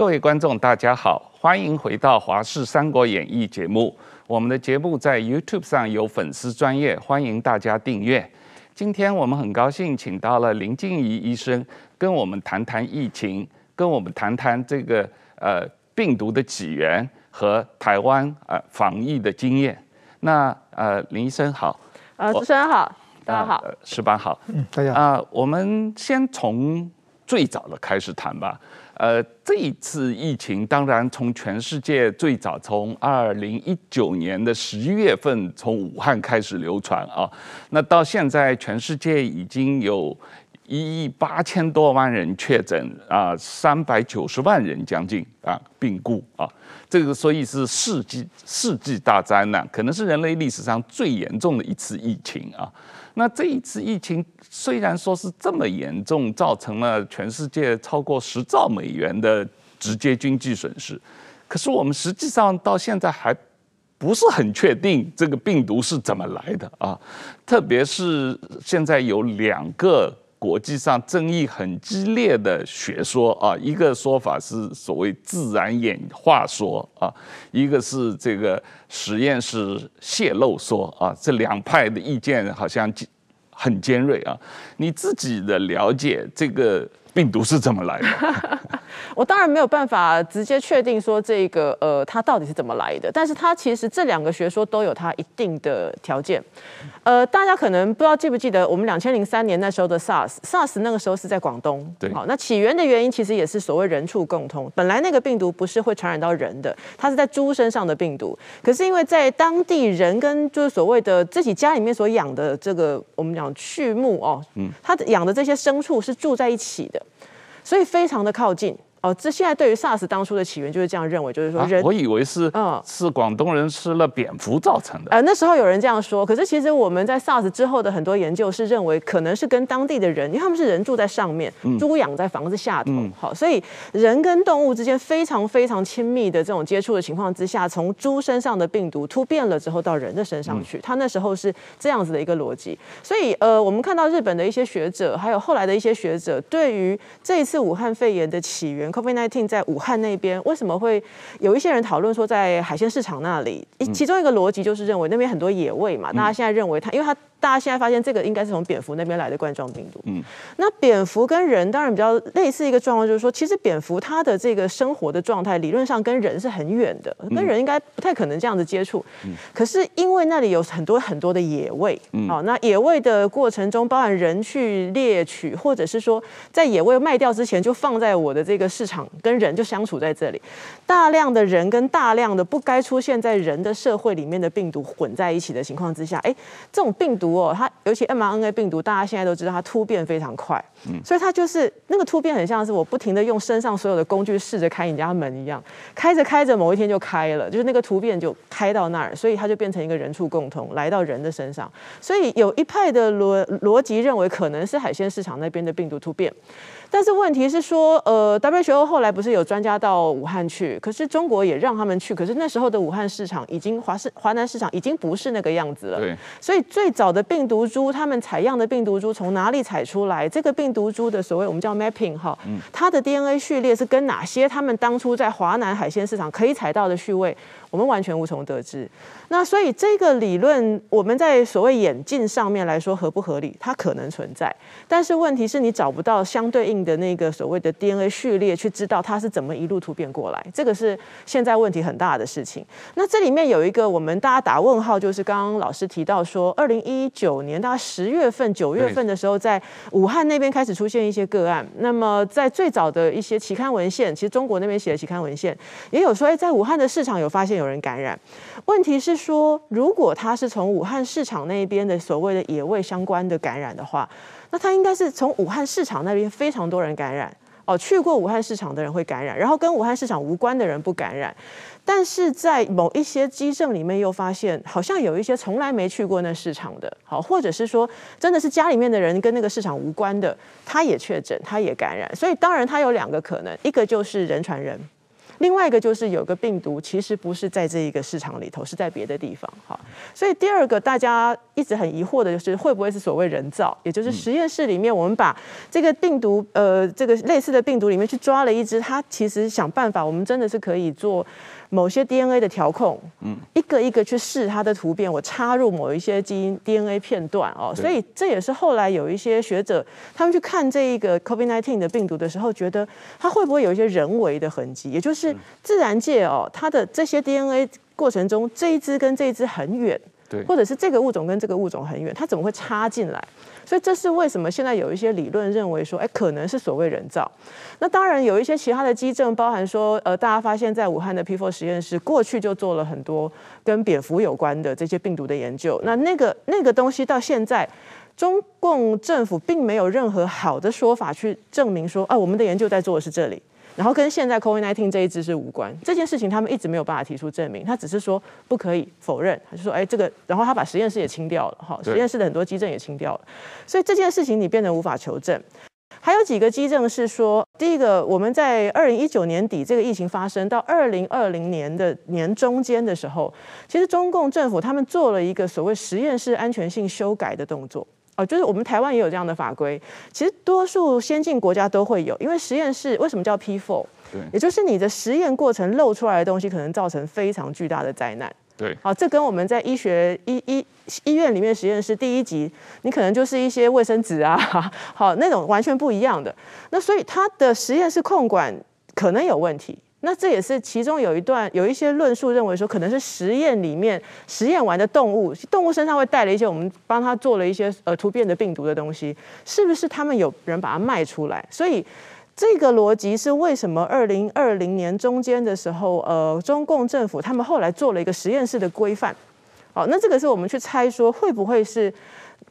[0.00, 3.94] 各位观众，大家好，欢迎回到《华视三国演义》节目。
[4.26, 8.26] 我们的节目在 YouTube 上有粉丝专业，欢迎大家订阅。
[8.74, 11.62] 今天我们很高兴请到了林静怡医生，
[11.98, 15.06] 跟我们谈谈疫情，跟我们谈谈这个
[15.36, 19.78] 呃病毒的起源和台湾呃防疫的经验。
[20.20, 21.78] 那呃林医生好，
[22.16, 22.90] 呃主持人好，
[23.22, 24.98] 大家好，矢板好，嗯大家好。
[24.98, 26.90] 啊、呃，我们先从
[27.26, 28.58] 最早的开始谈吧。
[29.00, 37.26] 呃，这一次疫情当然从全世界最早从二零一九年的十一月份从武汉开始流传啊，
[37.70, 40.14] 那到现在全世界已经有
[40.66, 46.46] 一亿八千多万人确诊啊，三百九十万人将近啊病故啊，
[46.90, 52.70] 这个所以是世纪世纪大灾难，可能是人类历史上最严重的一次疫情啊。
[53.14, 59.46] 那这一次疫情虽然说是这么严重，造成了全世界超过十兆美元的
[59.78, 61.00] 直接经济损失，
[61.48, 63.36] 可是我们实际上到现在还
[63.98, 66.98] 不是很确定这个病毒是怎么来的啊，
[67.44, 77.12] 特别是现在有两个国际上争议很激烈的学说啊，一个说法是所谓自然演化说啊，
[77.52, 82.90] 一个是这个实验室泄露说啊，这两派的意见好像
[83.50, 84.34] 很尖锐啊。
[84.78, 88.58] 你自己的了解，这个病毒是怎么来的？
[89.14, 96.42] 我当然没有办法直接确定说这个呃它到底是怎么来的，但是它其实这两个学说都有它一定的条件。
[97.02, 104.70] 呃，大家可能不知道记不记得我们两千零三年那时候的 SARS，SARS 那个时候是在广东，对，好，那起源的原因其实也是所谓人畜共通。
[104.74, 117.02] 本来那个病毒不是会传染到人的，它是在猪身上的病毒，可是因为在当地人跟就是所谓的自己家里面所养的这个我们讲畜牧哦，嗯，他养的这些牲畜是住在一起的。
[117.70, 118.76] 所以非常的靠近。
[119.02, 125.10] 哦，这现在对于 SARS 当初的起源就是这样认为，就是说人，啊、我以为是，嗯，是广东人吃了蝙蝠造成的。
[125.10, 133.62] 呃，那时候有人这样说，可是其实我们在 SARS 之后的很多研究是认为，可能是跟当地的人，因为他们是人住在上面，猪养在房子下头，嗯、好，所以
[133.92, 142.78] 人跟动物之间非常非常亲密的这种接触的情况之下，从猪身上的病毒突变了之后到人的身上去，他那时候是这样子的一个逻辑。
[143.02, 151.02] 所以，呃，我们看到日本的一些学者，还有后来的一些学者，对于这一次武汉肺炎的起源，COVID-19 在武汉那边为什么会
[151.40, 153.66] 有一些人讨论说在海鲜市场那里？
[153.92, 157.14] 其中一个逻辑就是认为那边很多野味嘛，大家现在认为它，因为它。
[157.40, 160.00] 大家现在发现这个应该是从蝙蝠那边来的冠状病毒。
[160.04, 160.22] 嗯，
[160.58, 169.02] 那蝙蝠跟人当然比较类似一个状况，就是说，其实蝙蝠它的这个生活的状态理论上跟人是很远的，跟人应该不太可能这样子接触。
[169.24, 180.42] 嗯，可是因为那里有很多很多的野味，嗯，好，那野味的过程中，包含人去猎取，或者是说在野味卖掉之前就放在我的这个市场，跟人就相处在这里，
[180.86, 186.34] 大量的人跟大量的不该出现在人的社会里面的病毒混在一起的情况之下，哎，
[186.70, 187.29] 这种病毒。
[187.54, 195.62] 它尤其 mRNA 病毒，大家现在都知道它突变非常快，嗯，所以它就是那个突变很像是我不停的用身上所有的工具试着开你家门一样，
[195.94, 201.70] 开着开着某一天就开了，就是那个突变就开到那儿，所以它就变成一个人畜共通来到人的身上，
[202.00, 206.32] 所以有一派的逻逻辑认为可能是海鲜市场那边的病毒突变。
[206.90, 216.00] 但是问题是说，呃，WHO 后来不是有专家到武汉去，可是中国也让他们去，可是那时候的武汉市场已经华市华南市场已经不是那个样子了。
[216.00, 216.16] 对。
[216.40, 220.28] 所以最早的病毒株，他们采样的病毒株从哪里采出来？
[220.28, 222.36] 这个病毒株的所谓我们叫 mapping 哈，
[222.72, 227.36] 它的 DNA 序列是跟哪些他们当初在华南海鲜市场可以采到的序位？
[227.70, 228.88] 我们完全无从得知。
[229.28, 233.56] 那所以这个理论，我们在所谓演进上面来说合不合理？
[233.60, 234.54] 它可能存在，
[234.88, 240.44] 但是问题是你找不到相对应的那个所谓的 DNA 序列，去知道它是怎么一路突变过来。
[240.52, 242.66] 这个是现在问题很大的事情。
[242.96, 249.62] 那这里面有一个我们大家打问号，就是刚刚老师提到说，二零一九年大概十月份、九月份的时候，在
[249.92, 251.64] 武汉那边开始出现一些个案。
[251.78, 255.56] 那么在最早的一些期刊文献，其实中国那边写的期刊文献
[255.92, 257.59] 也有说，哎，在武汉的市场有发现。
[257.60, 258.18] 有人感染，
[258.64, 264.08] 问题是说，如果他是从武汉市场那边的所谓的野味相关的感染的话，
[264.50, 267.32] 那他应该是从武汉市场那边非常多人感染
[267.66, 271.32] 哦，去过武汉市场的人会感染，然后跟武汉市场无关的人不感染。
[271.84, 282.10] 但是在某一些基证里面又发现，好像有一些从来没去过那市场的，好，或者是说真的是家里面的人跟那个市场无关的，他也确诊，他也感染。
[282.16, 284.78] 所以当然他有两个可能，一个就是人传人。
[285.40, 289.50] 另外一个就是有个病毒其实不是在这一个市场里头，是在别的地方。
[289.66, 289.78] 哈，
[290.14, 295.34] 所以第二个大家一直很疑惑的就是会不会是所谓人造，也就是实验室里面我们把
[295.70, 301.26] 这个病毒呃这个类似的病毒里面去抓了一只，它其实想办法，我们真的是可以做。
[301.70, 309.84] 某些 DNA 的调控，嗯，一个一个去试它的突变，我插入某一些基因 DNA 片段哦，所以这也是后来有一些学者
[310.14, 312.86] 他们去看这一个 COVID-19 的病毒的时候，觉得
[313.18, 319.98] 它会不会有一些人为的痕迹，也就是自然界哦，它的这些 DNA 过程中这一支跟这一支很远，
[320.46, 323.22] 或者是这个物种跟这个物种很远，它怎么会插进来？
[323.64, 327.30] 所以这是为什么现在有一些理论认为说，哎，可能是所谓人造。
[327.78, 333.30] 那当然有一些其他的基证，包含说，呃，大家发现在武汉的 P4 实验室过去就做了很多
[333.64, 335.80] 跟蝙蝠有关的这些病毒的研究。
[335.84, 337.68] 那那个那个东西到现在，
[338.20, 343.42] 中共政府并没有任何好的说法去证明说，啊，我们的研究在做的是这里。
[343.76, 353.20] 然后跟现在 COVID-19 这一支是无关，这件事情他们一直没有办法提出证明，他只是说不可以否认，他就说哎这个，然后他把实验室也清掉了，哈，实验室的很多基证也清掉了，
[353.66, 355.42] 所以这件事情你变得无法求证。
[356.02, 363.32] 还有几个基证是说，第一个我们在二零一九年底这个疫情发生到二零二零年的年中间的时候，
[363.66, 365.22] 其实中共政府他们做了。
[365.22, 367.86] 一个所谓实验室安全性修改的动作。
[368.20, 369.80] 哦，就是我们台湾也有这样的法规，
[370.12, 373.84] 其实多数先进国家都会有，因为实验室为什么叫 P4？
[374.12, 378.30] 对，也就是你的实验过程漏出来的东西，可能造成非常巨大的灾难。
[378.56, 380.66] 对，好，这跟我们在医学医医
[381.04, 382.50] 医院里面实验室第一集，
[382.82, 384.36] 你可能就是一些卫生纸啊，
[384.94, 386.34] 好那种完全不一样的。
[386.70, 388.54] 那所以它的实验室控管
[388.94, 389.78] 可能有问题。
[390.02, 399.14] 那这也是其中有一段有一些论述认为说，可能是实验里面实验完的动物，动物身上会带了一些我们帮他做了一些呃突变的病毒的东西，
[399.44, 401.46] 是不是他们有人把它卖出来？
[401.50, 401.84] 所以
[402.34, 409.14] 这个逻辑是为什么二零二零年中间的时候，呃，中共政府他们后来做了一个实验室的规范。
[409.74, 411.92] 好，那这个是我们去猜说会不会是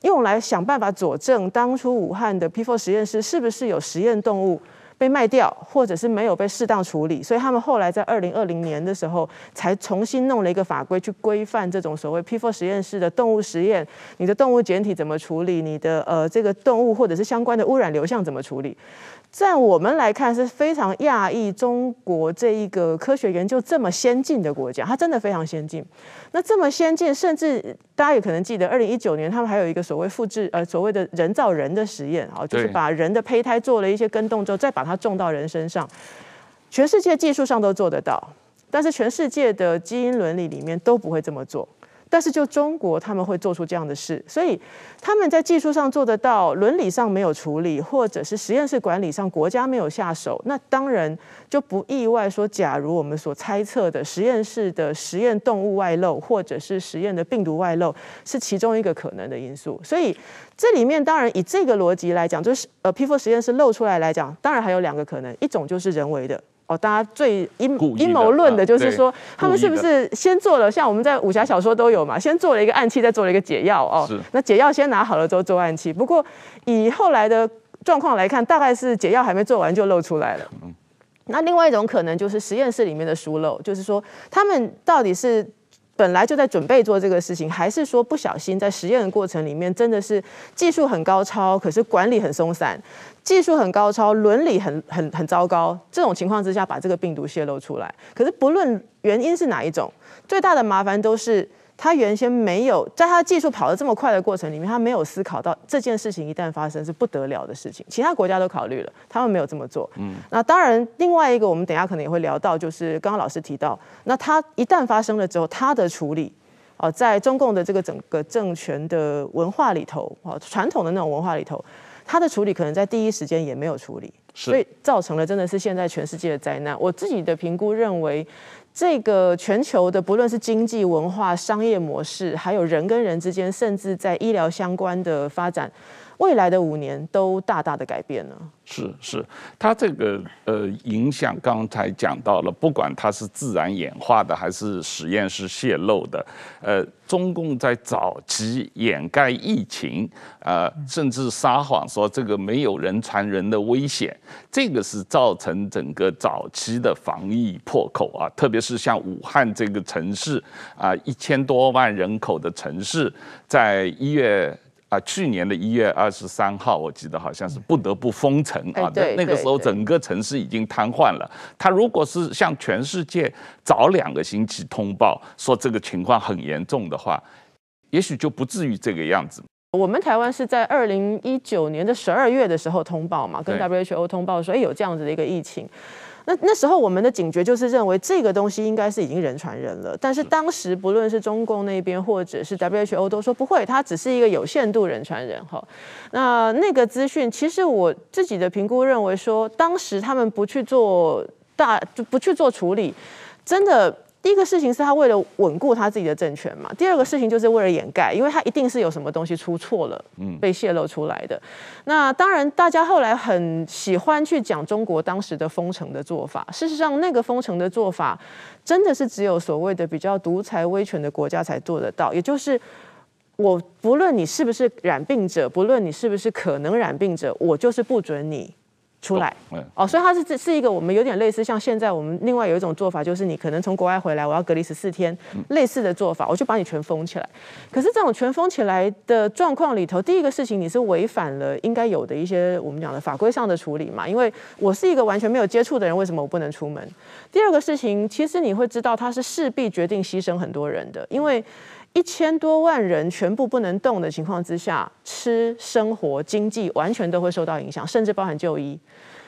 [0.03, 4.61] 用来想办法佐证当初武汉的 P4 实验室是不是有实验动物？
[4.99, 13.87] 被卖掉，或者是没有被适当处理，所以他们后来在二零二零年的时候，才重新弄了一个法规去规范这种所谓 P4 实验室的动物实验，
[14.17, 18.77] 你的动物检体怎么处理，你的呃这个动物或者是相关的污染流向怎么处理。
[19.31, 25.85] 在我们来看是非常讶异，中国这一个科学研究这么先进的国家，它真的非常先进。
[26.31, 27.63] 那这么先进，甚至
[27.95, 35.87] 大家也可能记得，二零一九年他们还有一个所谓复制呃所谓的人造人的实验啊，就是把人的胚胎做了一些跟动之后，再把它它种到人身上。
[36.71, 38.21] 全世界技术上都做得到，
[38.69, 41.67] 但是全世界的基因伦理里面都不会这么做。
[42.09, 44.59] 但是就中国他们会做出这样的事，所以
[44.99, 51.15] 他们在技术上做得到，伦理上没有处理，或者是实验室管理上国家没有下手，那当然
[51.49, 57.93] 就不意外说，假如我们所猜测的实验室的实验动物外漏，或者是实验的病毒外漏，
[58.25, 59.79] 是其中一个可能的因素。
[59.83, 60.17] 所以
[60.57, 66.41] 这里面当然以这个逻辑来讲，就是呃 P4 实验室漏出来来讲，当然还有两个可能，一种就是人为的。
[66.69, 70.71] 哦，大家最阴阴谋论的就是说，他们是不是先做了？
[70.71, 74.07] 像我们在武侠小说都有嘛，先做了一个暗器，再做了一个解药哦。
[74.33, 75.91] 那解药先拿好了之后做暗器。
[75.91, 76.23] 不过
[76.65, 77.49] 以后来的
[77.83, 80.45] 状况来看，大概是解药还没做完就露出来了。
[81.25, 85.43] 那另外一种可能就是实验室里面的疏漏，就是说他们到底是
[85.95, 90.23] 本来就在准备做这个事情，还是说不小心在实验的过程里面真的是
[90.53, 92.79] 技术很高超，可是管理很松散。
[93.29, 97.93] 技术很高超，伦理很很很糟糕，这种情况之下把这个病毒泄露出来。
[98.15, 99.87] 可是不论原因是哪一种，
[100.27, 107.85] 最大的麻烦都是他原先没有在他技术跑得这么快的过程里面，他没有思考到这件事情一旦发生是不得了的事情。
[107.87, 109.87] 其他国家都考虑了，他们没有这么做。
[109.97, 116.33] 嗯，那当然，另外一个我们等下可能也会聊到，就是刚刚老师提到，那他一旦发生了之后，他的处理
[116.77, 121.63] 啊，在中共的这个整个政权的文化里头哦，传统的那种文化里头。
[122.11, 126.75] 他的处理可能在第一时间也没有处理，所以造成了真的是现在全世界的灾难。
[126.81, 128.25] 我自己的评估认为，
[128.73, 135.71] 这个全球的不论是经济、文化、商业模式，还有人跟人之间，甚至在医疗相关的发展。
[136.19, 138.37] 未来的五年都大大的改变了。
[138.65, 139.25] 是是，
[139.57, 146.23] 它这个呃影响，刚才讲到了，不管它是自然演化的还是实验室泄露的，
[146.61, 150.07] 呃，中共在早期掩盖疫情，
[150.41, 154.15] 呃，甚至撒谎说这个没有人传人的危险，
[154.51, 160.43] 这个是造成整个早期的防疫破口啊，特别是像武汉这个城市
[160.77, 163.11] 啊，一千多万人口的城市，
[163.47, 164.55] 在一月。
[164.89, 168.91] 啊，去年的一月二十三号，我记得好像是不得不封城啊。
[168.95, 171.31] 那那个时候，整个城市已经瘫痪了。
[171.57, 173.31] 他如果是向全世界
[173.63, 177.21] 早两个星期通报说这个情况很严重的话，
[177.91, 179.43] 也许就不至于这个样子。
[179.77, 185.69] 我们台湾是在二零一九年的十二月的时候通报嘛，跟 WHO 通报说，哎，有这样子的一个疫情。
[186.25, 195.63] 那那时候我们的警觉就是认为这个东西应该是已经人传人了，但是当时不论是中共那边或者是 WHO 都说不会，它只是一个有限度人传人哈。
[196.11, 202.93] 那那个资讯其实我自己的评估认为说，当时他们不去做大就不去做处理，
[203.43, 203.95] 真的。
[204.21, 211.41] 第一个事情是他为了稳固他自己的政权嘛，第二个事情就是为了掩盖，因为他一定是有什么东西出错了，嗯，被泄露出来的。
[211.85, 216.45] 那当然，大家后来很喜欢去讲中国当时的封城的做法。
[216.51, 218.19] 事实上，那个封城的做法
[218.65, 222.59] 真的是只有所谓的比较独裁威权的国家才做得到，也就是
[223.37, 228.53] 我不论你是不是染病者，不论你是不是可能染病者，我就是不准你。
[229.01, 229.33] 出来
[229.75, 235.17] 哦，所以它是这是一个我们有点类似，像现在我们另外有一种做法，就是你可能从国外回来，我要隔离十四天，
[235.49, 237.29] 类似的做法，我就把你全封起来。
[237.71, 246.85] 可是这种全封起来的状况里头，第一个事情你是违反了应该有的一些我们讲的法规上的处理嘛，因为我是一个完全没有接触的人，为什么我不能出门？
[247.31, 251.41] 第二个事情，其实你会知道，它是势必决定牺牲很多人的，因为。
[251.93, 258.79] 一千多万人全部不能动的情况之下，吃、生活、经济完全都会受到影响，甚至包含就医。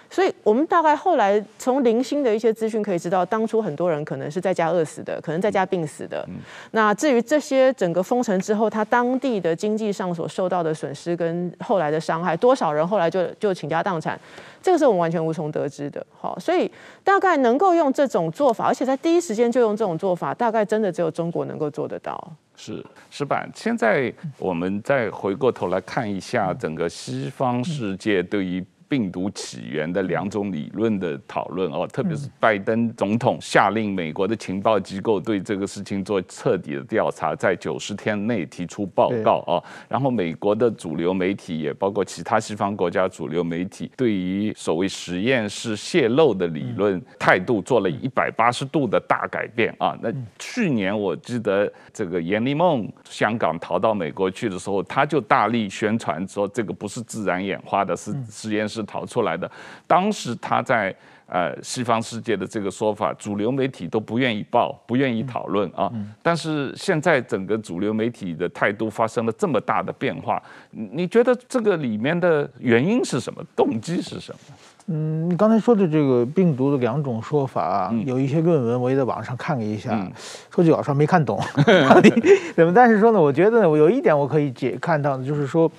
[0.09, 6.27] 所以，我们大概后来从零星的一些资讯可以知道，当初很多人可能是在家饿死的，可能在家病死的。
[6.71, 14.19] 那至于这些整个封城之后，他当地的经济上所受到的损失跟后来的伤害，多少人后来就就倾家荡产，
[14.61, 16.05] 这个是我们完全无从得知的。
[16.19, 16.69] 好，所以
[17.05, 22.33] 大概能够用这种做法，而且在第一时间就用这种做法，大概真的只有中国能够做得到。
[22.63, 23.49] 是，石板。
[23.55, 28.63] 现在我们再回过头来看一下整个西方世界对于。
[28.91, 39.63] 病毒起源的两种理论的讨论哦，特别是拜登总统下令美国的情报机构对这个事情做彻底的调查，在九十天内提出报告啊。
[39.87, 49.97] 然后美国的主流媒体也包括其他西方国家主流媒体，对于所谓实验室泄露的理论态度做了一百八十度的大改变啊。
[50.01, 58.80] 那去年我记得这个严立梦香港逃到美国去的时候，他就大力宣传说这个不是自然演化的，是实验室。
[58.83, 59.49] 逃出来的，
[59.87, 60.95] 当时他在
[61.27, 65.89] 呃西方世界的这个说法，主流媒体都不愿意报，不愿意讨论啊。
[66.21, 73.41] 但是现在整个主流媒体的态度发生了这么大的变化，你觉得这个里面的原因是什么？
[73.55, 74.55] 动机是什么？
[74.87, 80.05] 嗯，你刚才说的这个病毒的两种说法啊，有一些论文我也在网上看了一下，
[80.53, 81.39] 说句老实话没看懂
[81.87, 82.11] 到底
[82.55, 82.73] 怎么。
[82.73, 85.71] 但是说呢，我觉得，我有一点我可以解看到的，就是说。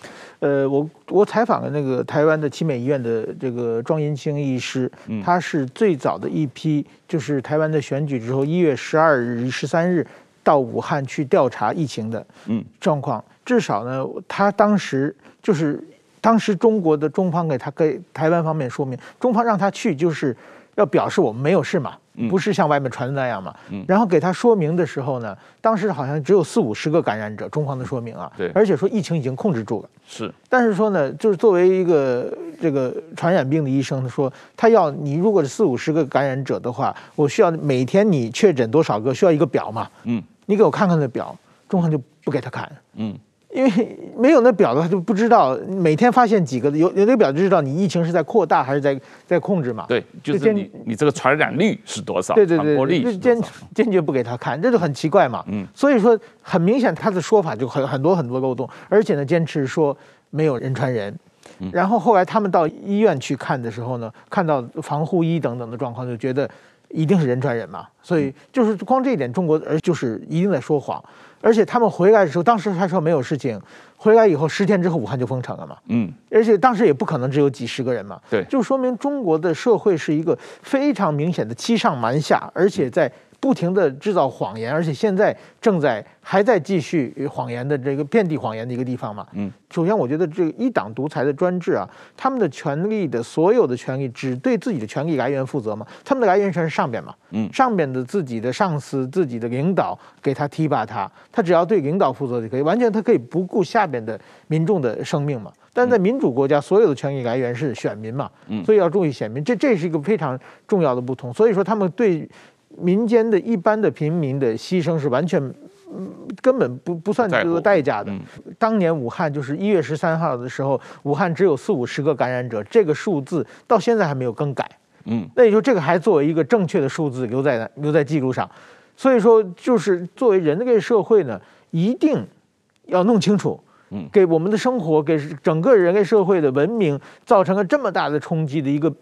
[0.43, 4.91] 呃，我我采访了那个台湾的奇美医院的这个庄银清医师，
[5.25, 10.05] 他是最早的一批，就是台湾的选举之后，一月十二日、十三日
[10.43, 12.27] 到武汉去调查疫情的
[12.81, 13.25] 状况。
[13.45, 15.81] 至少呢，他当时就是
[16.21, 20.37] 当时中国的中方给他给台湾方面说明，中方让他去就是
[20.75, 21.97] 要表示我们没有事嘛。
[22.29, 23.55] 不是像外面传的那样嘛？
[23.87, 28.31] 然后给他说明的时候呢，当时好像只有四五十个感染者，中方的说明啊。
[28.37, 28.51] 对。
[28.55, 29.89] 而且说疫情已经控制住了。
[30.07, 30.33] 是。
[30.49, 39.89] 但是说呢，就是作为一个这个传染病的医生，他说他要你如果是四五十个感染者的话，我需要每天你确诊多少个，需要一个表嘛。
[40.05, 40.23] 嗯。
[40.47, 41.35] 你给我看看那表，
[41.69, 42.71] 中方就不给他看。
[42.95, 43.19] 嗯。
[43.53, 49.85] 因为没有那表的话，就不知道每天发现几个，有有那个表就知道你疫情是在扩大还是在在控制嘛？
[49.87, 52.35] 对，就是你你这个传染率是多少？
[52.35, 53.39] 对对对，坚
[53.75, 55.45] 坚决不给他看，这就很奇怪嘛。
[55.49, 59.95] 嗯，所以说很明显他的说法就很很多很多漏洞，而且呢坚持说
[60.31, 61.15] 没有人传人。
[61.71, 66.49] 然后后来他们到医院去看的时候呢，看到防护衣等等的状况，就觉得
[66.89, 67.87] 一定是人传人嘛。
[68.03, 71.03] 所以就是光这一点，中国而就是一定在说谎。
[71.43, 73.61] 而且他们回来的时候，当时他说没有事情，
[73.97, 75.77] 回来以后十天之后武汉就封城了嘛。
[75.89, 78.19] 嗯，而且当时也不可能只有几十个人嘛。
[78.31, 83.13] 对，就说明中国的社会是一个非常明显的欺上瞒下，而且在。
[83.43, 89.27] 不停地制造谎言，而且现在正在还在继续谎言的这个遍地谎言的一个地方嘛。
[89.33, 91.85] 嗯，首先我觉得这个一党独裁的专制啊，
[92.17, 97.13] 他们的权力的所有的权力只对自己的权力来源负责嘛，他们的来源全是上边嘛。
[97.31, 105.51] 嗯，上边的自己的上司、自己的领导给他提拔他，他只要对领导负责就可以，完全他可以不顾下边的民众的生命嘛。
[105.75, 108.31] 但在民主国家，所有的权力来源是选民嘛。
[108.47, 111.35] 嗯，所以要注意选民，这这是一个非常重要的不同。
[111.35, 112.29] 所以说他们对。
[112.79, 115.41] 民间的一般的平民的牺牲是完全
[116.41, 118.11] 根本不不算这个代价的。
[118.11, 118.21] 嗯、
[118.59, 124.69] 当年武汉就是一月十三号的时候，武汉只有四五十个感染者，这个数字到现在还没有更改。
[125.05, 128.51] 嗯，那也就这个还作为一个正确的数字留在留在记录上。
[128.97, 132.27] 所以说，就是作为人类社会呢，一定
[132.87, 133.61] 要弄清楚，
[133.91, 138.93] 嗯，给我们的生活，给整个人类社会的文明造成了这么大的冲击的一个。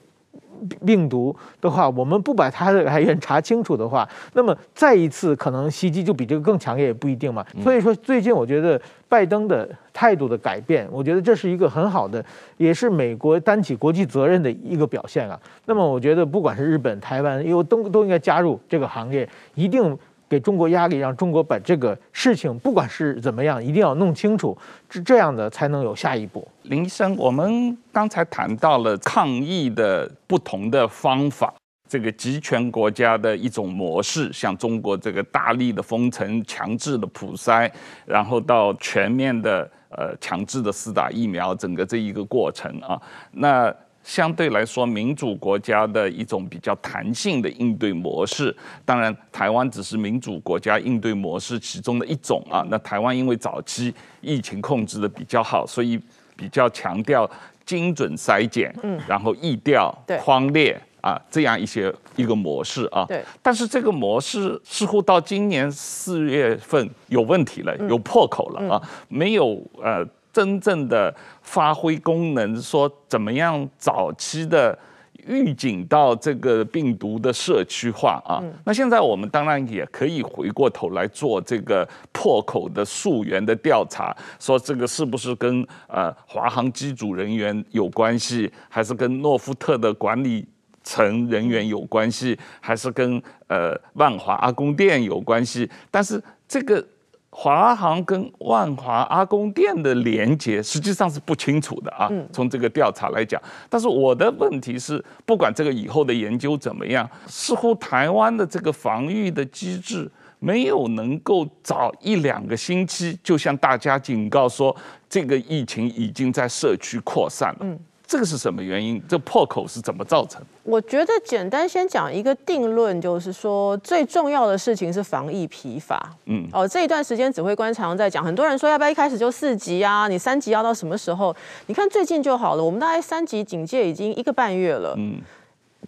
[0.85, 7.45] 病毒的话，我们不把它的来源查清楚的话，那么再一次可能袭击就比这个更强烈也不一定嘛。
[7.63, 12.25] 所以说，最近我觉得拜登的态度的改变，我觉得这是一个很好的，
[12.57, 15.39] 也是美国担起国际责任的一个表现啊。
[15.67, 19.99] 那么我觉得，不管是日本、台湾，因为都都应该加入这个行业，一定。
[20.31, 24.57] 给中国压力，让中国把这个事情不管是怎么样，一定要弄清楚，
[24.89, 26.47] 是这样的才能有下一步。
[26.63, 31.53] 林医生，我们刚才谈到了抗疫的不同的方法，
[31.89, 37.69] 这个集权国家的一种模式，像中国这个大力的封城、强制的普筛，
[38.07, 43.75] 然后到全面的呃强制的四打疫苗，整个这一个过程啊，那。
[44.03, 48.55] 相对来说，民主国家的一种比较弹性的应对模式。
[48.85, 52.65] 当然，台湾只是民主国家应对模式其中的一种啊。
[52.71, 56.01] 那台湾因为早期疫情控制的比较好，所以
[56.35, 57.31] 比较强调
[57.65, 63.05] 精准筛检，嗯，然后疫调、框列啊这样一些一个模式啊。
[63.07, 63.23] 对。
[63.43, 70.05] 但是这个模式似乎到今年四月份有问题了，有破口了啊，没有呃。
[70.33, 74.79] 真正的发挥功能，说怎么样早期的
[75.27, 78.41] 预警到这个病毒的社区化啊？
[78.65, 90.47] 那现在我们当然也可以回过头来做这个破口的溯源的调查，说这个是不是跟呃华航机组人员有关系，还是跟诺夫特的管理
[90.83, 95.69] 层人员有关系，还是跟呃万华阿公店有关系？
[95.91, 96.83] 但是这个。
[97.31, 103.41] 华航跟万华阿公店的连接实际上是不清楚的啊，从这个调查来讲。
[103.69, 110.11] 但是我的问题是，不管这个以后的研究怎么样，似乎台湾的这个防御的机制
[110.41, 114.75] 没有能够早一两个星期就向大家警告说，
[115.09, 117.67] 这个疫情已经在社区扩散了。
[118.11, 119.01] 这个是什么原因？
[119.09, 120.43] 这破口是怎么造成？
[120.65, 126.11] 我觉得简单先讲一个定论，就是说最重要的事情是防疫疲乏。
[126.27, 130.09] 嗯，哦，这一段时间指挥官常常在讲，很多人说要不要一开始就四级啊？
[130.09, 131.33] 你三级要到什么时候？
[131.67, 134.97] 你看最近就好了，我们大概三级警戒已经一个半月了。
[134.99, 135.21] 嗯。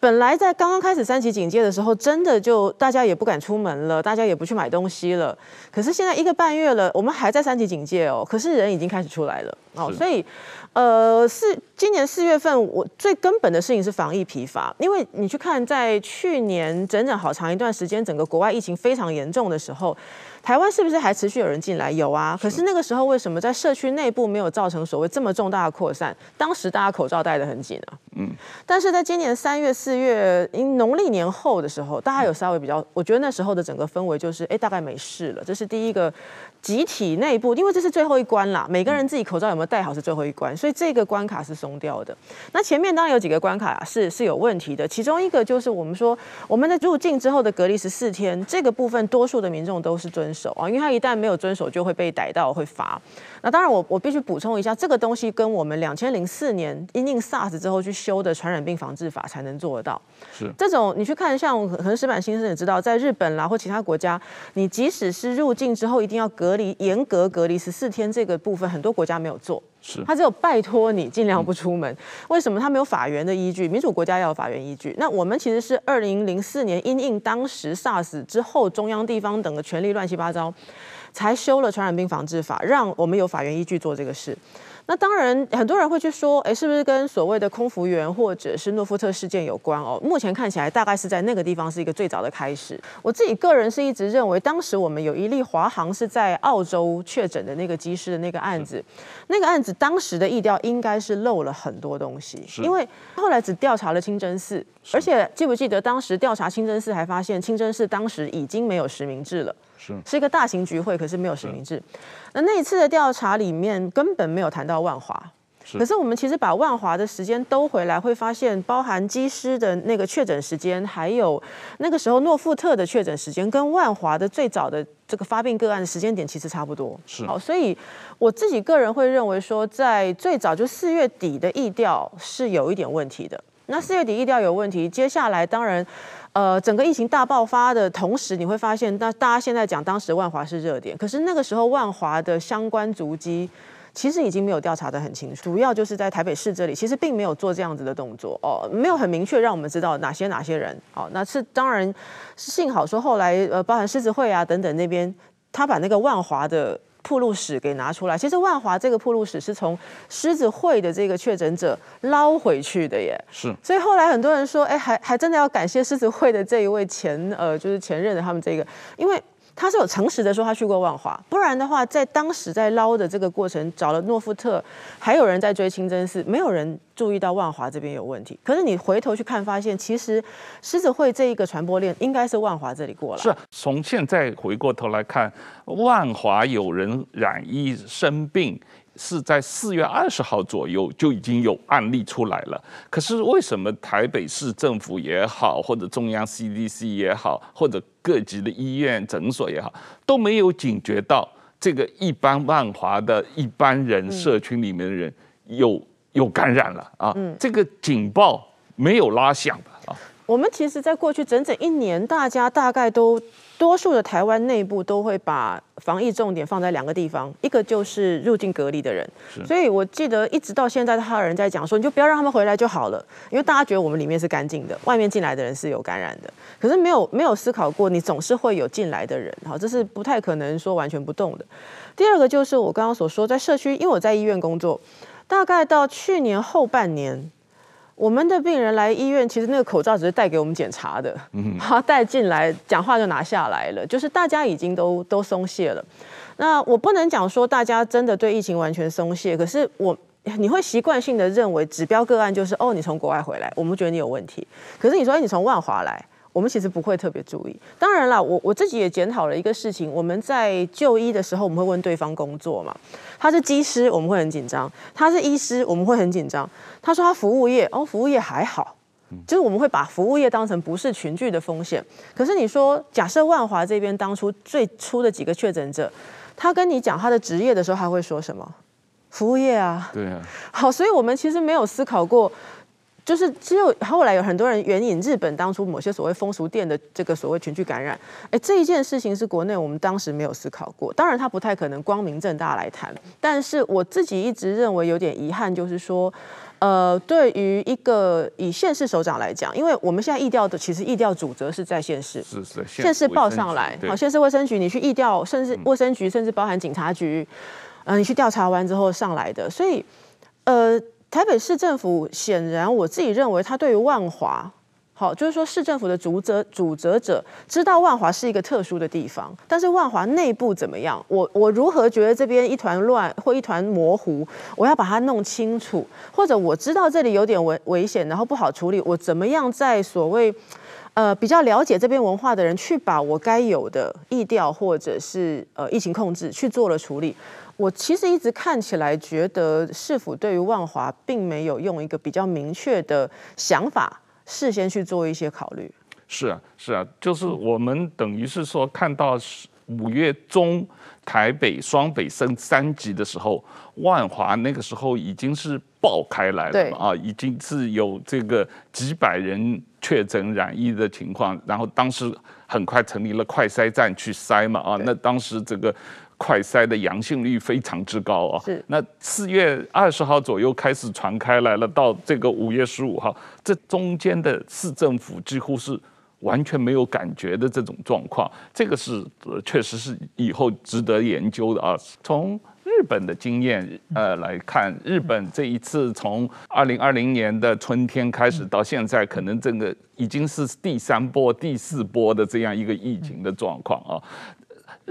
[0.01, 5.37] 本来在刚刚开始三级警戒的时候，真的就大家也不敢出门了，大家也不去买东西了。
[5.71, 10.25] 可是现在一个半月了，我们还在三级警戒哦，可是人已经开始出来了哦，所以，
[10.73, 19.97] 呃，是今年四月份，我最根本的事情是防疫疲乏，因为你去看，在去年整整好长一段时间，整个国外疫情非常严重的时候。
[20.43, 21.89] 台湾是不是还持续有人进来？
[21.93, 26.17] 有啊，可是那个时候为什么在社区内部没有造成所谓这么重大的扩散？
[26.37, 27.95] 当时大家口罩戴得很紧啊。
[28.17, 28.29] 嗯。
[28.67, 35.45] 但是在今年三月、四月，因农历年后的时候，大家有稍微比较，我觉得那时候的整个氛围就是，哎，大概没事了。
[35.45, 36.13] 这是第一个
[36.61, 42.17] 集体内部，因为这是最后一关啦，每个人自己口罩有没有戴好是最后一关，所以这个关卡是松掉的。
[42.53, 53.03] 那前面当然有几个关卡是是有问题的，其中一个就是我们说我们的入境之后的隔离十四天，这个部分多数的民众都是遵守啊，因为他一旦没有遵守，就会被逮到，会罚。
[53.41, 60.01] 那当然我，我我必须补充一下，这个东西跟我们两千零四年因应 SARS 之后去修的传染病防治法才能做得到。
[60.33, 64.21] 是这种你去看，像可能石板先生也知道，在日本啦或其他国家，
[64.55, 69.61] 你即使是入境之后一定要隔离，严格隔离十四天，这个部分很多国家没有做。
[70.07, 71.97] 他只有拜托你尽量不出门。
[72.29, 73.69] 为什么他没有法源的依据？
[73.69, 74.95] 民主国家要有法源依据。
[74.99, 80.53] 那我们其实是二零零四年因应当时 SARS 之后，中央地方等的权力乱七八糟，
[81.13, 84.37] 才修了传染病防治法，让我们有法源依据做这个事。
[84.87, 90.01] 那当然，很多人会去说，哎，是不是跟所谓的空服员或者是诺夫特事件有关哦？
[90.03, 92.79] 目前看起来，大概是在那个地方是一个最早的开始。
[93.01, 98.85] 我自己个人是一直认为，当时我们有一例华航是在澳洲确诊的那个机师的那个案子，
[99.29, 109.55] 那个案子当时的意调应该是漏了很多东西，因为后来只调查了清真寺，而且记不记得当时调查清真寺还发现清真寺当时已经没有实名制了。
[109.85, 111.83] 是，是一个大型聚会，可是没有实名制。
[112.35, 115.21] 那那一次的调查里面根本没有谈到万华，
[115.73, 121.43] 可是我们其实把万华的时间兜回来，会发现包含机师的那个确诊时间，还有
[121.79, 126.99] 那个时候诺富特的确诊时间，跟万华的最早的这个发病个案的时间点其实差不多。
[127.05, 127.77] 是，好，所以
[128.19, 133.43] 我自己个人会认为说，在最早就四月底的疫调是有一点问题的。
[133.67, 135.87] 那四月底疫调有问题，接下来当然，
[136.33, 143.49] 呃，整个疫情大爆发的同时，你会发现，那大家现在讲当时万华是热点，可是那个时候万华的相关足迹。
[143.95, 150.75] 其实已经没有调查得很清楚，主要就是在台北市这里，其实并没有做这样子的动作哦，没有很明确让我们知道哪些哪些人。
[150.95, 151.95] 哦，那是当然，
[152.35, 155.15] 幸好说后来呃，包含狮子会啊等等那边，
[155.53, 158.17] 他把那个万华的暴露史给拿出来。
[158.17, 163.19] 其实万华这个铺路史是从狮子会的这个确诊者捞回去的耶。
[163.31, 163.55] 是。
[163.63, 169.23] 所以后来很多人说，哎，还还真的要感谢狮子会的这一位前呃，就是前任的他们这个，因为。
[169.55, 174.63] 他是有诚实的说他去过万华，不然的话，在当时在捞的这个过程，找了诺富特，
[174.99, 178.39] 还有人在追清真寺，没有人注意到万华这边有问题。
[178.43, 180.23] 可是你回头去看，发现其实
[180.63, 183.23] 狮子会这一个传播链应该是万华这里过来。
[183.23, 185.33] 是，从现在回过头来看，
[185.67, 188.61] 万华有人染疫生病。
[188.97, 199.73] 是在四月二十号左右就已经有案例出来了，可是为什么台北市政府也好，或者中央 CDC 也好，或者各级的医院诊所也好，
[200.05, 201.29] 都没有警觉到
[201.59, 205.13] 这个一般万华的一般人社群里面的人
[205.47, 205.81] 有
[206.13, 207.17] 有感染了啊？
[207.41, 209.97] 这个警报没有拉响啊？
[210.27, 213.21] 我们其实，在过去整整一年，大家大概都。
[213.63, 219.09] 多数的台湾内部都会把防疫重点放在两个地方，一个就是入境隔离的人，
[219.47, 226.35] 所以我记得一直到现在，还有人在讲说，你就不要让他们回来就好了，因为大家觉得我们里面是干净的，外面进来的人是有感染的。
[226.61, 231.45] 可是没有没有思考过，你总是会有进来的人，好，这是不太可能说完全不动的。
[231.95, 234.81] 第二个就是我刚刚所说，在社区，因为我在医院工作，
[235.29, 237.31] 大概到去年后半年。
[238.03, 241.17] 我们的病人来医院，其实那个口罩只是带给我们检查的，
[241.57, 245.85] 他带进来讲话就拿下来了，就是大家已经都都松懈了。
[246.39, 249.97] 那我不能讲说大家真的对疫情完全松懈，可是我
[250.37, 254.45] 你会习惯性的认为指标个案就是哦，你从国外回来，我们觉得你有问题。
[254.81, 256.05] 可是你说，哎，你从万华来。
[256.33, 257.55] 我们其实不会特别注意。
[257.79, 259.91] 当然啦，我我自己也检讨了一个事情。
[259.93, 262.75] 我们在就医的时候，我们会问对方工作嘛？
[263.19, 266.49] 他是机师，我们会很紧张；他是医师，我们会很紧张。
[266.81, 268.75] 他说他服务业，哦，服务业还好，
[269.27, 271.85] 就是我们会把服务业当成不是群聚的风险。
[272.15, 275.93] 可是你说，假设万华这边当初最初的几个确诊者，
[276.37, 278.55] 他跟你讲他的职业的时候，他会说什么？
[279.11, 279.91] 服务业啊。
[279.93, 280.21] 对啊。
[280.51, 282.33] 好，所以我们其实没有思考过。
[283.05, 287.99] 就是只有后来有很多人援引日本当初某些所谓风俗店的这个所谓群聚感染，
[288.31, 290.93] 哎，这一件事情是国内我们当时没有思考过。
[290.93, 292.95] 当然，他不太可能光明正大来谈。
[293.21, 296.13] 但是我自己一直认为有点遗憾，就是说，
[296.61, 307.27] 呃，对于一个以县市首长来讲，因为我们现在疫调的其实疫调主责是在县市，是是县市报上来，好，县市卫生局你去疫调，甚至卫生局甚至包含警察局，
[307.83, 309.85] 呃，你去调查完之后上来的，所以，
[310.45, 310.81] 呃。
[311.13, 314.51] 台北市政府显然，我自己认为，他对于万华，
[314.95, 321.05] 好，就是说市政府的主责主责者知道万华是一个特殊的地方，但是万华内部怎么样？
[321.09, 324.27] 我我如何觉得这边一团乱或一团模糊？
[324.57, 330.35] 我要把它弄清楚，或者我知道这里有点危危险，然后不好处理，我怎么样在所谓
[330.95, 337.15] 呃比较了解这边文化的人去把我该有的疫调或者是呃疫情控制去做了处理？
[337.57, 345.71] 我其实一直看起来觉得市府对于万华并没有用一个比较明确的想法，事先去做一些考虑。
[346.09, 349.17] 是啊，是啊，就是我们等于是说看到
[349.67, 350.67] 五月中
[351.05, 353.43] 台北双北升三级的时候，
[353.77, 362.13] 万华那个时候已经是爆开来了啊，已经是有这个几百人确诊染疫的情况，然后当时
[362.47, 365.73] 很快成立了快筛站去筛嘛啊，那当时这个。
[366.17, 368.43] 快筛的阳性率非常之高啊！
[368.45, 368.65] 是。
[368.69, 375.79] 那四月二十号左右开始传开来了，到这个五月十五号，这中间的市政府几乎是
[376.21, 379.05] 完全没有感觉的这种状况，这个是
[379.45, 381.77] 确实是以后值得研究的啊。
[382.05, 393.99] 从日本的经验呃来看，日本这一次从二零二零年的春天开始到现在，可能这个已经是第三波、第四波的这样一个疫情的状况啊。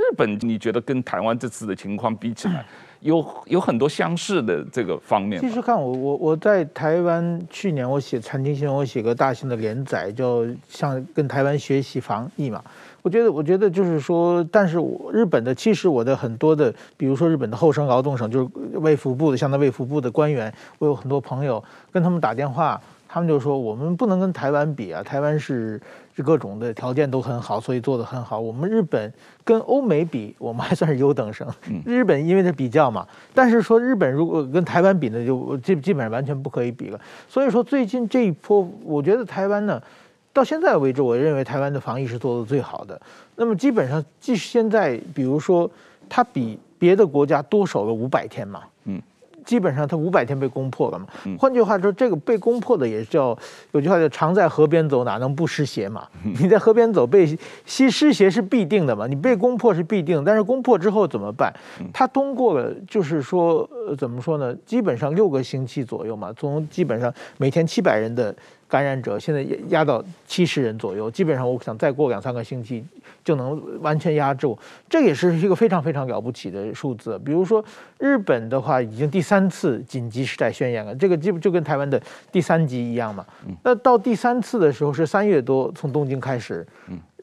[0.02, 2.66] 日本，你觉得跟台湾这次的情况比起来，
[3.02, 5.40] 有有很多相似的这个方面？
[5.40, 12.62] 其实看我我我在台湾去年我写财经新闻，我写个大型的连载，就像跟台湾学习防疫嘛。
[13.04, 22.80] 我觉得我觉得就是说，但是我日本的其实我的很多的，比如说日本的厚生劳动省，就是卫福部的，像那卫福部的官员，我有很多朋友跟他们打电话。
[23.14, 25.78] 他们就说我们不能跟台湾比啊，台湾是
[26.16, 28.40] 是各种的条件都很好，所以做得很好。
[28.40, 29.12] 我们日本
[29.44, 31.46] 跟欧美比，我们还算是优等生。
[31.86, 36.98] 日本因为它比较嘛，但是说日本如果跟台湾比呢，就基基本上完全不可以比了。
[37.28, 39.84] 所以说最近这一波，我觉得台湾呢，
[40.32, 43.02] 到现在为止，我认为台湾的防疫是做得最好的。
[43.36, 45.70] 那么基本上，即使现在，比如说
[46.08, 49.02] 它比别的国家多守了五百天嘛，嗯。
[49.46, 51.06] 基本上他五百天被攻破了嘛，
[51.38, 53.38] 换句话说，这个被攻破的也叫
[53.72, 56.08] 有句话叫“常在河边走，哪能不湿鞋”嘛。
[56.24, 59.08] 你在河边走，被吸湿鞋是必定的嘛。
[59.08, 61.54] 你被攻破是必定，但是攻破之后怎么办？
[61.94, 64.56] 他通过了，就是说，呃，怎么说呢？
[64.66, 68.36] 基本上六个星期左右嘛，从基本上每天七百人的。
[68.72, 72.82] 感染者现在压到七十人左右，基本上我想再过两三个星期
[73.22, 74.58] 就能完全压住，
[74.90, 77.20] 这也是一个非常非常了不起的数字。
[77.26, 77.62] 比如说
[78.00, 83.26] 日本的话，已经第三次紧急事态宣言了，这个基本就跟台湾的第三级一样嘛。
[83.64, 86.66] 那到第三次的时候是三月多，从东京开始，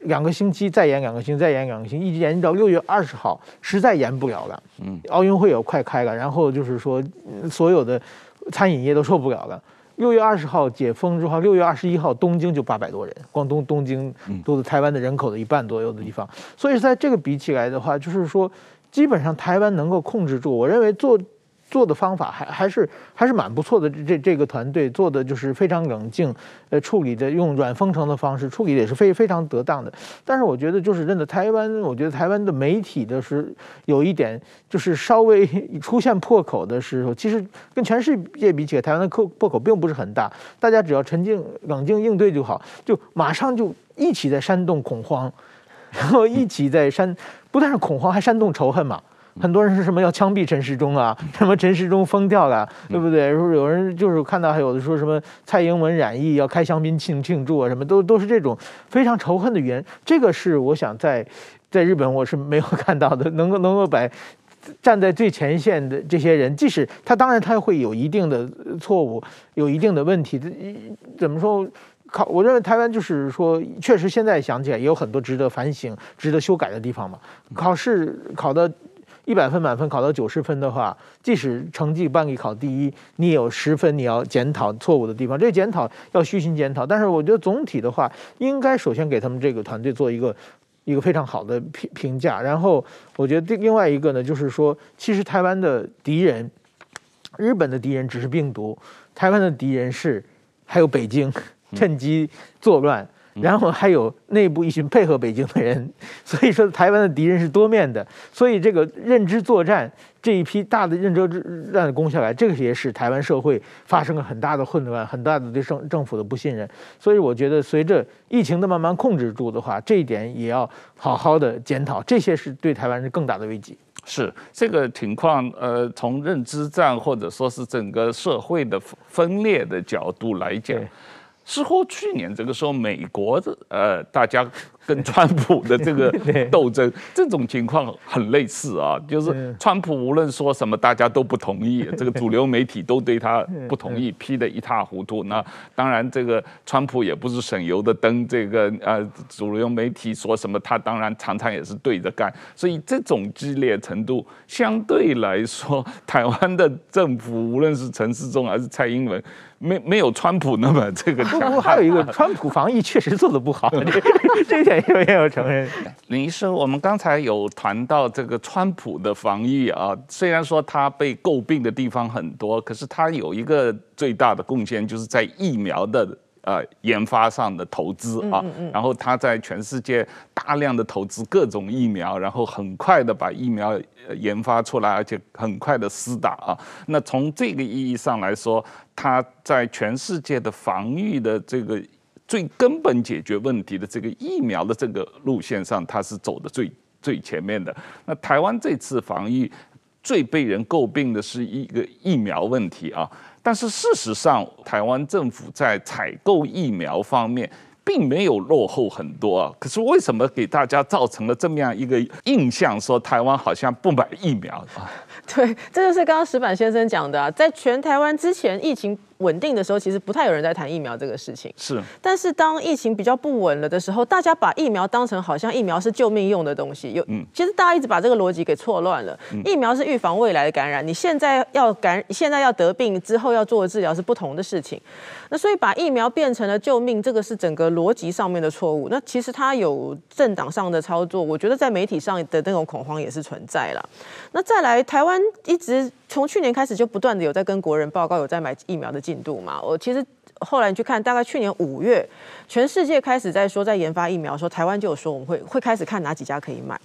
[0.03, 4.63] 两个星期再延两个星期，再延两个星期，一直延到六月二十号，实在延不了了。
[5.09, 7.03] 奥运会也快开了，然后就是说
[7.49, 7.99] 所有的
[8.51, 9.59] 餐饮业都受不了了。
[9.99, 18.49] 六月二十号解封之后，六月二十一号东京就八百多人，光东东京都是台湾的人口的一半左右的地方，所以在这个比起来的话，就是说
[18.89, 21.19] 基本上台湾能够控制住，我认为做。
[21.69, 26.33] 做的方法还还是还是蛮不错的，这这个团队做的就是非常冷静，
[26.69, 29.93] 呃，处理的用软封城的方式处理的也是非非常得当的。
[30.25, 33.53] 但是我觉得就是真的台湾，我觉得台湾的媒体的是
[33.85, 35.47] 有一点就是稍微
[35.79, 45.31] 出现破口的时候，其实跟全世界比起来，台湾的破破口并不是很大，大家只要沉静冷静应对就好，就马上就一起在煽动恐慌，
[45.91, 47.15] 然后一起在煽
[47.51, 48.99] 不但是恐慌，还煽动仇恨嘛。
[49.39, 51.17] 很多人是什么要枪毙陈时中啊？
[51.33, 53.33] 什么陈时中疯掉了，对不对？
[53.33, 58.57] 说有人就是看到还有的说什么蔡英文染疫要开香槟庆庆祝啊，什么都都是这种
[58.89, 59.83] 非常仇恨的语言。
[60.03, 61.25] 这个是我想在
[61.71, 64.07] 在日本我是没有看到的，能够能够把
[64.81, 68.49] 站在最前线的这些人，即使他当然他会有一定的
[68.79, 69.23] 错误，
[69.53, 70.39] 有一定的问题，
[71.17, 71.65] 怎么说？
[72.11, 77.19] 考我认为台湾就是说，确实现在想起来也有很多值得反省、值得修改的地方嘛。
[77.53, 78.69] 考试考的。
[79.25, 85.37] 一百分满分考到九十分的话，即使成绩班里考第一，你也有十分你要检讨错误的地方。
[85.37, 90.35] 这检讨要虚心检讨，但是我觉得总体的话，应该首先给他们这个团队做一个
[90.85, 92.41] 一个非常好的评评价。
[92.41, 92.83] 然后
[93.15, 96.49] 我觉得另外一个呢，就是说，其实台湾的敌人，
[97.37, 98.77] 日本的敌人只是病毒，
[99.13, 100.23] 台湾的敌人是
[100.65, 101.31] 还有北京
[101.75, 102.29] 趁机
[102.59, 103.07] 作乱。
[103.35, 105.91] 然后还有内部一群配合北京的人，
[106.25, 108.05] 所以说台湾的敌人是多面的。
[108.31, 116.67] 所以这个认知作战这一批大的认知战攻下来，这个也使台湾社会发生了很大的混乱，很大的对政政府的不信任。
[116.99, 122.03] 所以我觉得随着疫情的慢慢控制住的话，这一点也要好好的检讨。
[122.03, 123.77] 这些是对台湾是更大的危机。
[124.05, 130.77] 是这个情况，呃，从认知战或者说是整个社会的分裂的角度来讲。
[131.49, 134.47] 之后去年这个时候，美国的呃，大家
[134.89, 136.11] 跟川普的这个
[136.49, 145.23] 斗争，这种情况很类似啊，就是川普无论说什么，大家都不同意，这个主流媒体都对他 不同意，批得一塌糊涂。
[145.25, 152.33] 那当然，这个川普也不是省油的灯，这个呃，主流媒体说什么，他当然常常也是对着干。
[152.55, 159.23] 所以这种激烈程度，相对来说，台湾的政府无论是陈世忠还是蔡英文。
[159.61, 165.69] 没没有川普那么这个强，还有一个川普防疫确实做得不好，这这一点也没有承认。
[166.07, 176.17] 林医生，我们刚才有谈到这个川普的防疫啊，虽然说他被诟病的地方很多，可是他有一个最大的贡献，就是在疫苗的。
[176.43, 183.77] 呃，研发上的投资啊，然后他在全世界大量的投资各种疫苗，然后很快的把疫苗
[184.15, 186.57] 研发出来，而且很快的施打啊。
[186.87, 188.63] 那从这个意义上来说，
[188.95, 191.79] 他在全世界的防御的这个
[192.29, 197.75] 最根本解决问题的这个疫苗的这个路线上，它是走的最最前面的。
[198.05, 199.51] 那台湾这次防疫
[200.03, 203.09] 最被人诟病的是一个疫苗问题啊。
[203.41, 207.49] 但是事实上，台湾政府在采购疫苗方面
[207.83, 209.51] 并没有落后很多啊。
[209.57, 214.85] 可是为什么给大家造成了这么样一个印象，说台湾好像不买疫苗啊？
[215.33, 221.53] 对，这就是刚刚石板先生讲的啊，在全台湾之前疫情稳定的时候，其实不太有人在谈疫苗这个事情。
[221.57, 226.93] 是，但是当疫情比较不稳了的时候，大家把疫苗当成好像疫苗是救命用的东西。
[226.93, 229.17] 有，嗯、其实大家一直把这个逻辑给错乱了。
[229.33, 234.81] 嗯、疫苗是预防未来的感染，你现在要感，现在要得病之后要做的治疗是不同的事情。
[235.31, 238.87] 那所以把疫苗变成了救命，这个是整个逻辑上面的错误。
[238.89, 243.89] 那其实它有政党上的操作，我觉得在媒体上的那种恐慌也是存在了。
[244.31, 245.08] 那再来，台湾
[245.45, 249.61] 一直从去年开始就不断的有在跟国人报告有在买疫苗的进度嘛。
[249.61, 250.05] 我其实
[250.39, 252.07] 后来去看，大概去年五月，
[252.47, 256.79] 全世界开始在说在研发疫苗的时候，台湾就有说我们会会开始看哪几家可以买。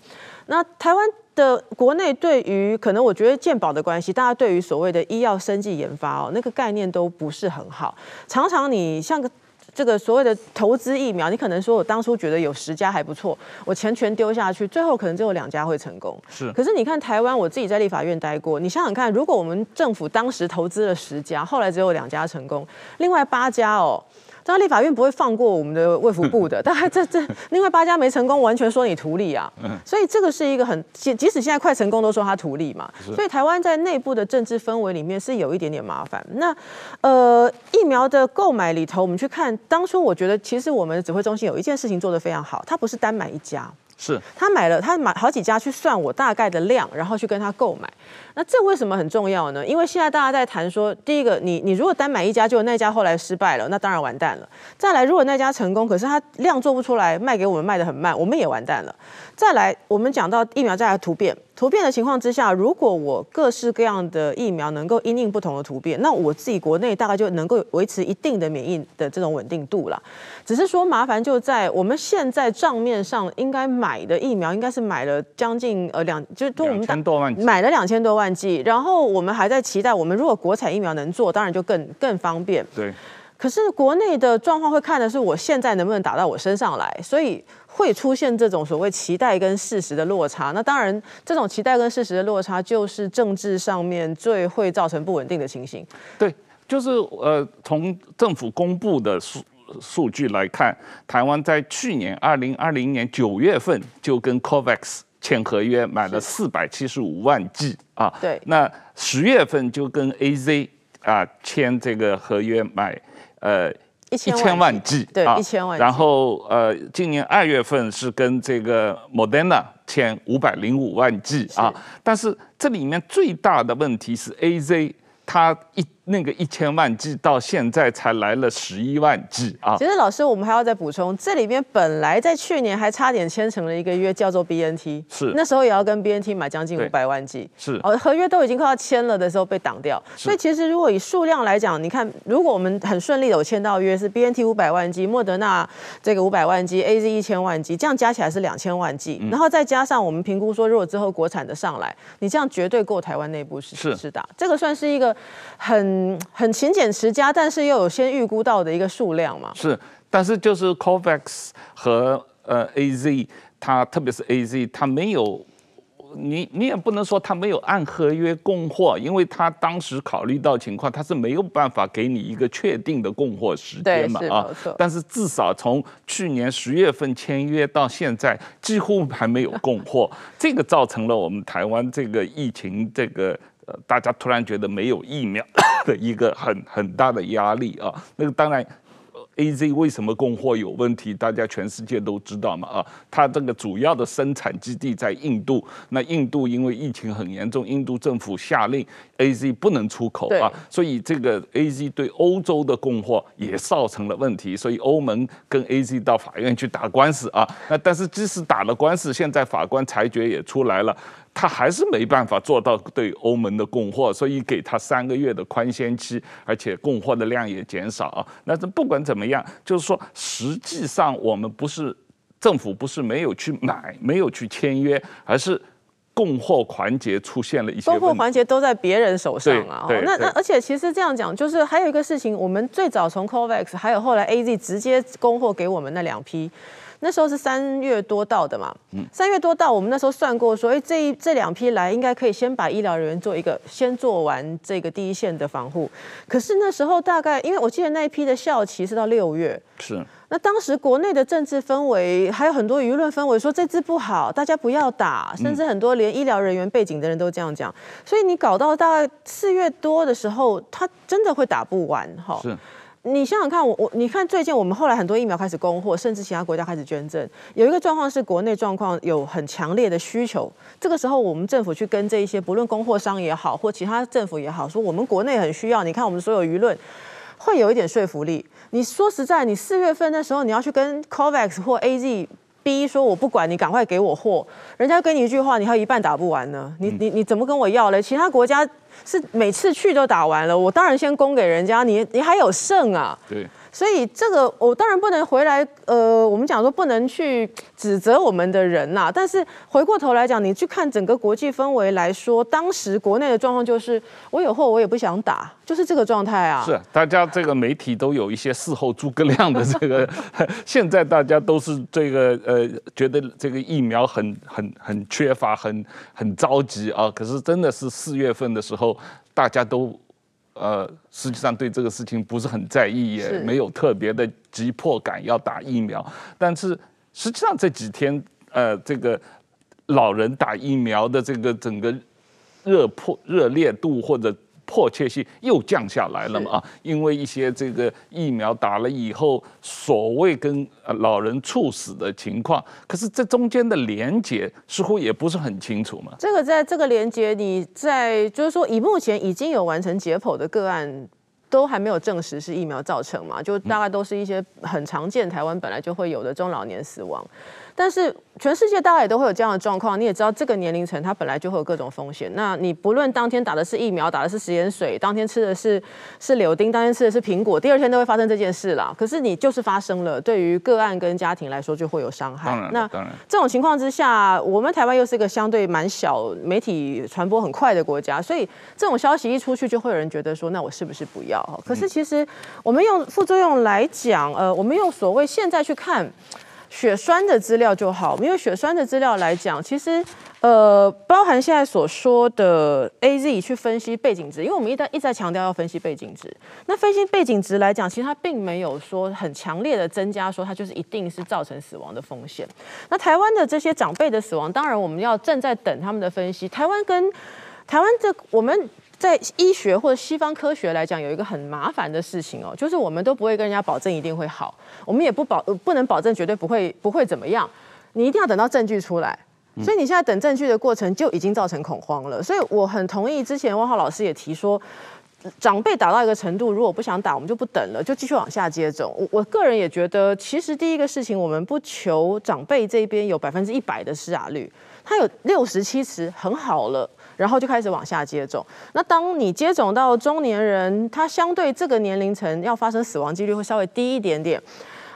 [0.47, 7.97] 那台湾的国内对于可能我觉得健保的关系，大家对于所谓的医药生技研发哦，那个概念都不是很好。
[8.29, 9.31] 常常你像个
[9.73, 16.21] 这个所谓的投资疫苗，你可能说我当初觉得有十家还不错，我钱全丢下去，最后可能只有两家会成功。
[16.29, 16.53] 是。
[16.53, 22.67] 可是你看台湾，我自己在立法院待过，你想想看，如果我们政府当时投资了十家，后来只有两家成功，
[22.99, 24.03] 另外八家哦。
[24.45, 29.51] 这立法院不会放过我们的卫福部的， 但这这另外八家没成功，完全说你图利啊，
[29.85, 36.25] 所以这个是一个很即即使现在快成功都说他图利嘛，所以台湾在内部的政治氛围里面是有一点点麻烦。
[36.35, 36.55] 那
[37.01, 43.71] 呃疫苗的购买里头，我们去看当初我觉得其实我们的指挥中心有一件事情做得非常好，它不是单买一家。
[44.05, 47.89] 是他买了，他买好几家去算我大概的量，然后去跟他购买。
[48.35, 49.65] 那这为什么很重要呢？
[49.65, 54.49] 因为现在大家在谈说，第一个，你你如果单买一家，就那家后来失败了，那当然完蛋了。
[54.77, 58.95] 再来，如果那家成功，可是他量做不出来，卖给我们卖的很慢，我们也完蛋了。
[59.37, 70.01] 再来，我们讲到疫苗再来突变，突变的情况之下，如果我各式各样的疫苗能够因应不同的突变，那我自己国内大概就能够维持一定的免疫的这种稳定度了。
[70.47, 82.65] 只是说麻烦就在我们现在账面上应该买的疫苗，应该是买了将近呃两，就是都我们买了两千多万剂，然后我们还在期待，我们如果国产疫苗能做，当然就更更方便。
[82.75, 82.95] 对。
[83.37, 90.53] 可是国内的状况会看的是我现在能不能打到我身上来，所以会出现这种所谓期待跟事实的落差。
[90.53, 95.87] 那当然，这种期待跟事实的落差，就是政治上面最会造成不稳定的情形。
[96.19, 96.35] 对，
[96.67, 99.41] 就是呃，从政府公布的数。
[99.81, 108.13] 数据来看，台湾在去年二零二零年九月份就跟 COVAX 签合约，买了四百七十五万剂啊。
[108.21, 108.41] 对。
[108.45, 110.69] 那十月份就跟 AZ
[111.01, 112.97] 啊签这个合约买
[113.45, 113.71] 呃
[114.11, 115.83] 一千万剂，对，一千万剂。
[115.83, 121.73] 然后呃，今年二月份是跟这个 Moderna 签五百零五万剂啊。
[122.03, 124.93] 但是这里面最大的问题是 AZ
[125.25, 125.87] 它一。
[126.07, 129.75] 那个一千万剂到现在才来了十一万剂啊！
[129.79, 135.33] 其实老师，我们还要再补充，这里边本来在去年还差点签成了一个约，叫做 BNT，是。
[135.35, 137.81] 那时候也要跟 BNT 买将近五百万剂，是。
[137.83, 140.03] 哦，合约都已经快要签了的时候被挡掉。
[140.15, 145.67] 所以其实如果以数量来讲，你看，如果我们很顺利的有签到约是 BNT 五百万剂，莫德纳
[146.03, 154.11] 这个五百万剂，AZ 一千万剂，这样加起来是两千万剂，嗯，然后再加上我们评估说，如果之后国产的上来，你这样绝对够台湾内部是是。
[154.11, 155.17] 打，这个算是一个
[155.57, 155.94] 很。
[155.95, 159.53] 嗯，很勤俭持家，但是又有先预估到的一个数量嘛？
[159.55, 159.79] 是，
[160.11, 163.29] 但是就是 COVAX 和呃 AZ，
[163.61, 165.47] 它特别是 AZ，它没有，
[166.17, 174.49] 你你也不能说它没有按合约供货，因为它当时考虑到情况，它是没有办法给你一个确定的供货时间嘛啊。
[174.77, 183.39] 但是至少从去年十月份签约到现在，几乎还没有供货，这个造成了我们台湾这个疫情这个。
[183.67, 185.45] 呃，大家突然觉得没有疫苗
[185.87, 188.65] 的一个很很大的压力啊，那个当然。
[189.37, 191.13] AZ 为什么供货有问题？
[191.13, 198.87] 大家全世界都知道嘛啊，它这个主要的生产基地在印度，那印度因为疫情很严重，印度政府下令
[199.19, 210.97] AZ 不能出口啊，所以这个 AZ 对欧洲的供货也造成了问题，所以欧盟跟 AZ 到法院去打官司啊，那但是即使打了官司，现在法官裁决也出来了，
[211.35, 219.25] 他还是没办法做到对欧盟的供货，所以给他三个月的宽限期，而且供货的量也减少啊，那这不管怎么。
[219.27, 219.45] 样？
[219.65, 221.97] 就是说，实际上我们不是
[222.39, 225.59] 政府，不是没有去买，没有去签约，而是
[226.13, 227.91] 供货环节出现了一些。
[227.91, 229.87] 供货环节都在别人手上啊。
[229.89, 236.51] 那那而且其实这样讲，就是还有一个事情，我们最早从 COVAX，还有后来 AZ 直接供货给我们那两批，
[237.05, 238.75] 那时候是三月多到的嘛。
[238.93, 239.05] 嗯。
[239.13, 245.91] 三月多到，我们那时候算过说，哎，这一这两批来应该可以先把医疗人员做一个先做完这个第一线的防护。
[246.27, 249.61] 可是那时候大概，因为我记得那一批的效期是到六月。
[249.79, 250.03] 是。
[250.31, 257.73] 那当时国内的政治氛围，还有很多舆论氛围，说这支不好，大家不要打，甚至很多连医疗人员背景的人都这样讲。
[258.07, 262.41] 所以你搞到大概四月多的时候，他真的会打不完哈。
[262.43, 262.57] 是。
[263.07, 267.29] 你想想看，我我你看最近我们后来很多疫苗开始供货，甚至其他国家开始捐赠。
[267.53, 270.51] 有一个状况是国内状况有很强烈的需求，
[270.81, 275.85] 这个时候我们政府去跟这一些不论供货商也好，或其他政府也好，说我们国内很需要。
[275.85, 276.77] 你看我们所有舆论
[277.37, 278.43] 会有一点说服力。
[278.71, 282.27] 你说实在，你四月份的时候你要去跟 COVAX 或 AZ
[282.65, 284.45] 逼说我不管你赶快给我货，
[284.77, 286.75] 人家跟你一句话，你还有一半打不完呢。
[286.81, 288.03] 你你你怎么跟我要嘞？
[288.03, 288.69] 其他国家。
[289.05, 293.19] 是每次去都打完了，我当然先供给人家，你你还有剩啊？
[293.29, 293.45] 对。
[293.75, 304.01] 所以这个我当然不能回来，呃，我们讲说不能去指责我们的人呐、但是回过头来讲，你去看整个国际氛围来说，当时国内的状况就是，
[304.31, 306.63] 我有货我也不想打，就是这个状态啊。
[306.65, 310.09] 是，大家这个媒体都有一些事后诸葛亮的这个，
[310.65, 317.11] 现在大家都是这个呃，觉得这个疫苗很很很缺乏，很很着急啊。
[317.13, 318.97] 可是真的是四月份的时候，
[319.35, 319.93] 大家都。
[320.55, 326.05] 呃，实际上对这个事情不是很在意，也没有特别的急迫感要打疫苗。
[326.39, 326.79] 但是
[327.13, 329.21] 实际上这几天，呃，这个
[329.87, 331.95] 老人打疫苗的这个整个
[332.65, 334.35] 热迫热烈度或者。
[334.67, 336.53] 迫切性又降下来了嘛？
[336.53, 346.13] 啊，因为一些这个疫苗打了以后，所谓跟呃老人猝死的情况，可是这中间的连结似乎也不是很清楚嘛。
[346.19, 351.09] 这个在这个连结，你在就是说，以目前已经有完成解剖的个案，
[351.49, 353.43] 都还没有证实是疫苗造成嘛？
[353.43, 357.25] 就大概都是一些很常见，台湾本来就会有的中老年死亡。
[357.77, 362.31] 但是全世界大概也都会有这样的状况，你也知道这个年龄层它本来就会有各种风险。
[362.35, 365.83] 那你不论当天打的是疫苗，打的是食盐水，当天吃的是
[366.21, 368.95] 是柳丁，当天吃的是苹果，第二天都会发生这件事啦。
[368.97, 372.69] 可是你就是发生了，对于个案跟家庭来说就会有伤害。
[372.73, 372.89] 那
[373.29, 381.43] 这种情况之下，我们台湾又是一个相对蛮小、媒体传播很快的国家，所以这种消息一出去，就会有人觉得说，那我是不是不要？
[381.67, 382.27] 可是其实
[382.63, 386.09] 我们用副作用来讲，呃，我们用所谓现在去看。
[386.75, 390.05] 血栓的资料就好，因为血栓的资料来讲，其实
[390.41, 396.29] 呃，包含现在所说的 AZ 去分析背景值，因为我们一旦一再强调要分析背景值。
[396.67, 402.45] 那分析背景值来讲，其实它并没有说很强烈的增加，说它就是一定是造成死亡的风险。
[402.89, 406.49] 那台湾的这些长辈的死亡，当然我们要正在等他们的分析。
[406.49, 407.09] 台湾跟
[407.69, 408.69] 台湾这我们。
[408.99, 417.49] 在医学或者西方科学来讲，有一个很麻烦的事情哦，就是我们都不会跟人家保证一定会好，我们也不保不能保证绝对不会不会怎么样，
[417.93, 419.19] 你一定要等到证据出来。
[419.63, 422.21] 所以你现在等证据的过程就已经造成恐慌了。
[422.21, 424.61] 所以我很同意之前汪浩老师也提说，
[425.39, 428.93] 长辈打到一个程度，如果不想打，我们就不等了，就继续往下接种。
[428.99, 436.91] 我我个人也觉得，其实第一个事情，我们不求长辈这边有百分之一百的施打率，他有六十七十很好了。
[437.17, 438.45] 然后就开始往下接种。
[438.73, 444.41] 那当你接种到中年人，他相对这个年龄层要发生死亡几率会稍微低一点点。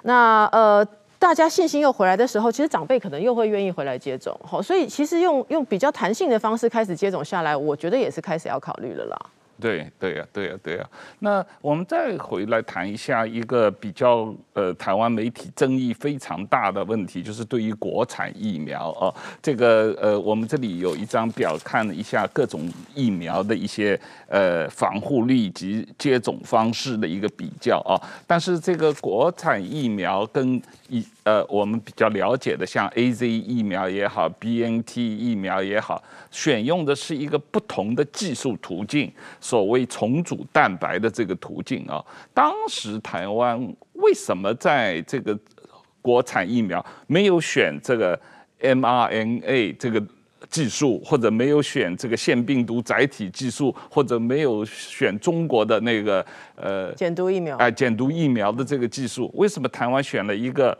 [0.02, 0.86] 那呃，
[1.18, 4.38] 大家信心又回来的时候，其实长辈可能又会愿意回来接种。
[4.44, 9.18] 好，所以其实用用比较弹性的方式开始接种下来，我觉得也是开始要考虑了啦。
[9.60, 10.88] 对对呀，对呀，对呀。
[11.18, 23.98] 那我们再回来谈一下一个比较呃台湾媒体争议非常大的问题，就是对于国产疫苗啊，这个呃我们这里有一张表，看了一下各种疫苗的一些
[24.28, 28.00] 呃防护力及接种方式的一个比较啊。
[28.26, 39.12] 但是这个国产疫苗跟一呃我们比较了解的像 AZ 疫苗也好，BNT 疫苗也好，选用的是一个不同的技术途径。
[39.38, 42.02] 所谓重组蛋白的这个途径啊，
[42.32, 43.60] 当时台湾
[43.92, 45.38] 为什么在这个
[46.00, 48.18] 国产疫苗没有选这个
[48.60, 50.02] mRNA 这个
[50.48, 56.24] 技术，或者没有选这个腺病毒载体技术，或者没有选中国的那个
[56.56, 57.54] 呃减毒疫苗？
[57.58, 60.76] 哎，减毒疫苗的这个技术，为什么台湾选了一个？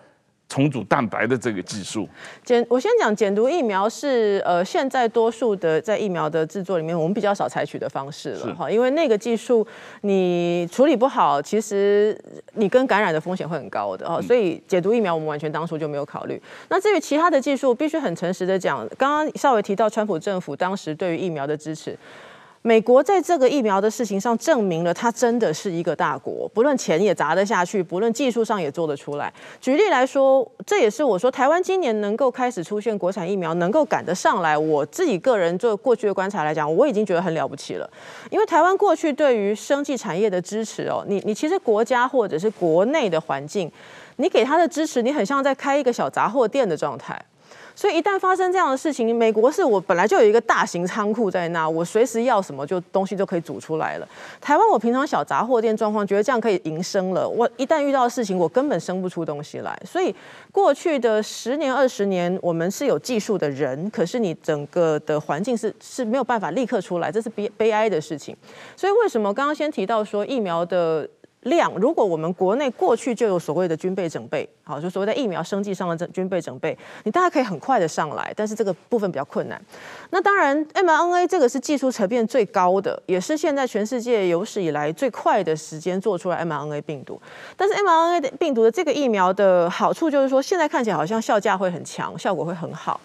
[0.48, 2.08] 重组蛋白的这个技术，
[2.42, 9.66] 减我先讲减毒疫苗是呃现在多数的在疫苗的制作里面，我们比较少采取的方式了哈，因为那个技术
[10.00, 12.18] 你处理不好，其实
[12.54, 16.40] 你跟感染的风险会很高的哦，所以减毒疫苗我们完全当初就没有考虑。
[16.70, 21.94] 那至于其他的技术，必须很诚实的讲，刚刚稍微提到川普政府当时对于疫苗的支持。
[22.62, 29.32] 美国在这个疫苗的事情上证明了，它真的是一个大国，不论钱也砸得下去，不论技术上也做得出来。
[29.60, 34.58] 举例来说，这也是我说台湾今年能够开始出现国产疫苗，能够赶得上来。
[34.58, 37.88] 我自己个人做过去的观察来讲，我已经觉得很了不起了。
[38.28, 43.70] 因为台湾过去对于生技产业的支持哦，你你其实国家或者是国内的环境，
[44.16, 47.18] 你给他的支持，你很像在开一个小杂货店的状态。
[47.78, 54.08] 所以一旦发生这样的事情，美国是我本来就有一个大型仓库在那，我随时要什么就东西就可以煮出来了。
[54.40, 57.28] 台湾我平常小杂货店状况，觉得这样可以营生了。
[57.28, 59.80] 我一旦遇到事情，我根本生不出东西来。
[59.86, 60.12] 所以
[60.50, 68.36] 过去的十年二十年，我们是有技术的人，可是你整个的环境是是没有办法立刻出来，这是悲悲哀的事情。
[68.76, 71.08] 所以为什么刚刚先提到说疫苗的？
[71.42, 79.60] 量，如果我们国内过去就有所谓的军备整备，好，就所谓的疫苗生技上的军备整备，你大概可以很快的上来，但是这个部分比较困难。
[80.10, 87.20] 那当然，mRNA 这个是技术层面最高的，也是现在全世界有史以来最快的时间做出来 mRNA 病毒。
[87.56, 93.00] 但是 mRNA 的病毒的这个疫苗的好处就是说，现在看起来好像效价会很强，效果会很好，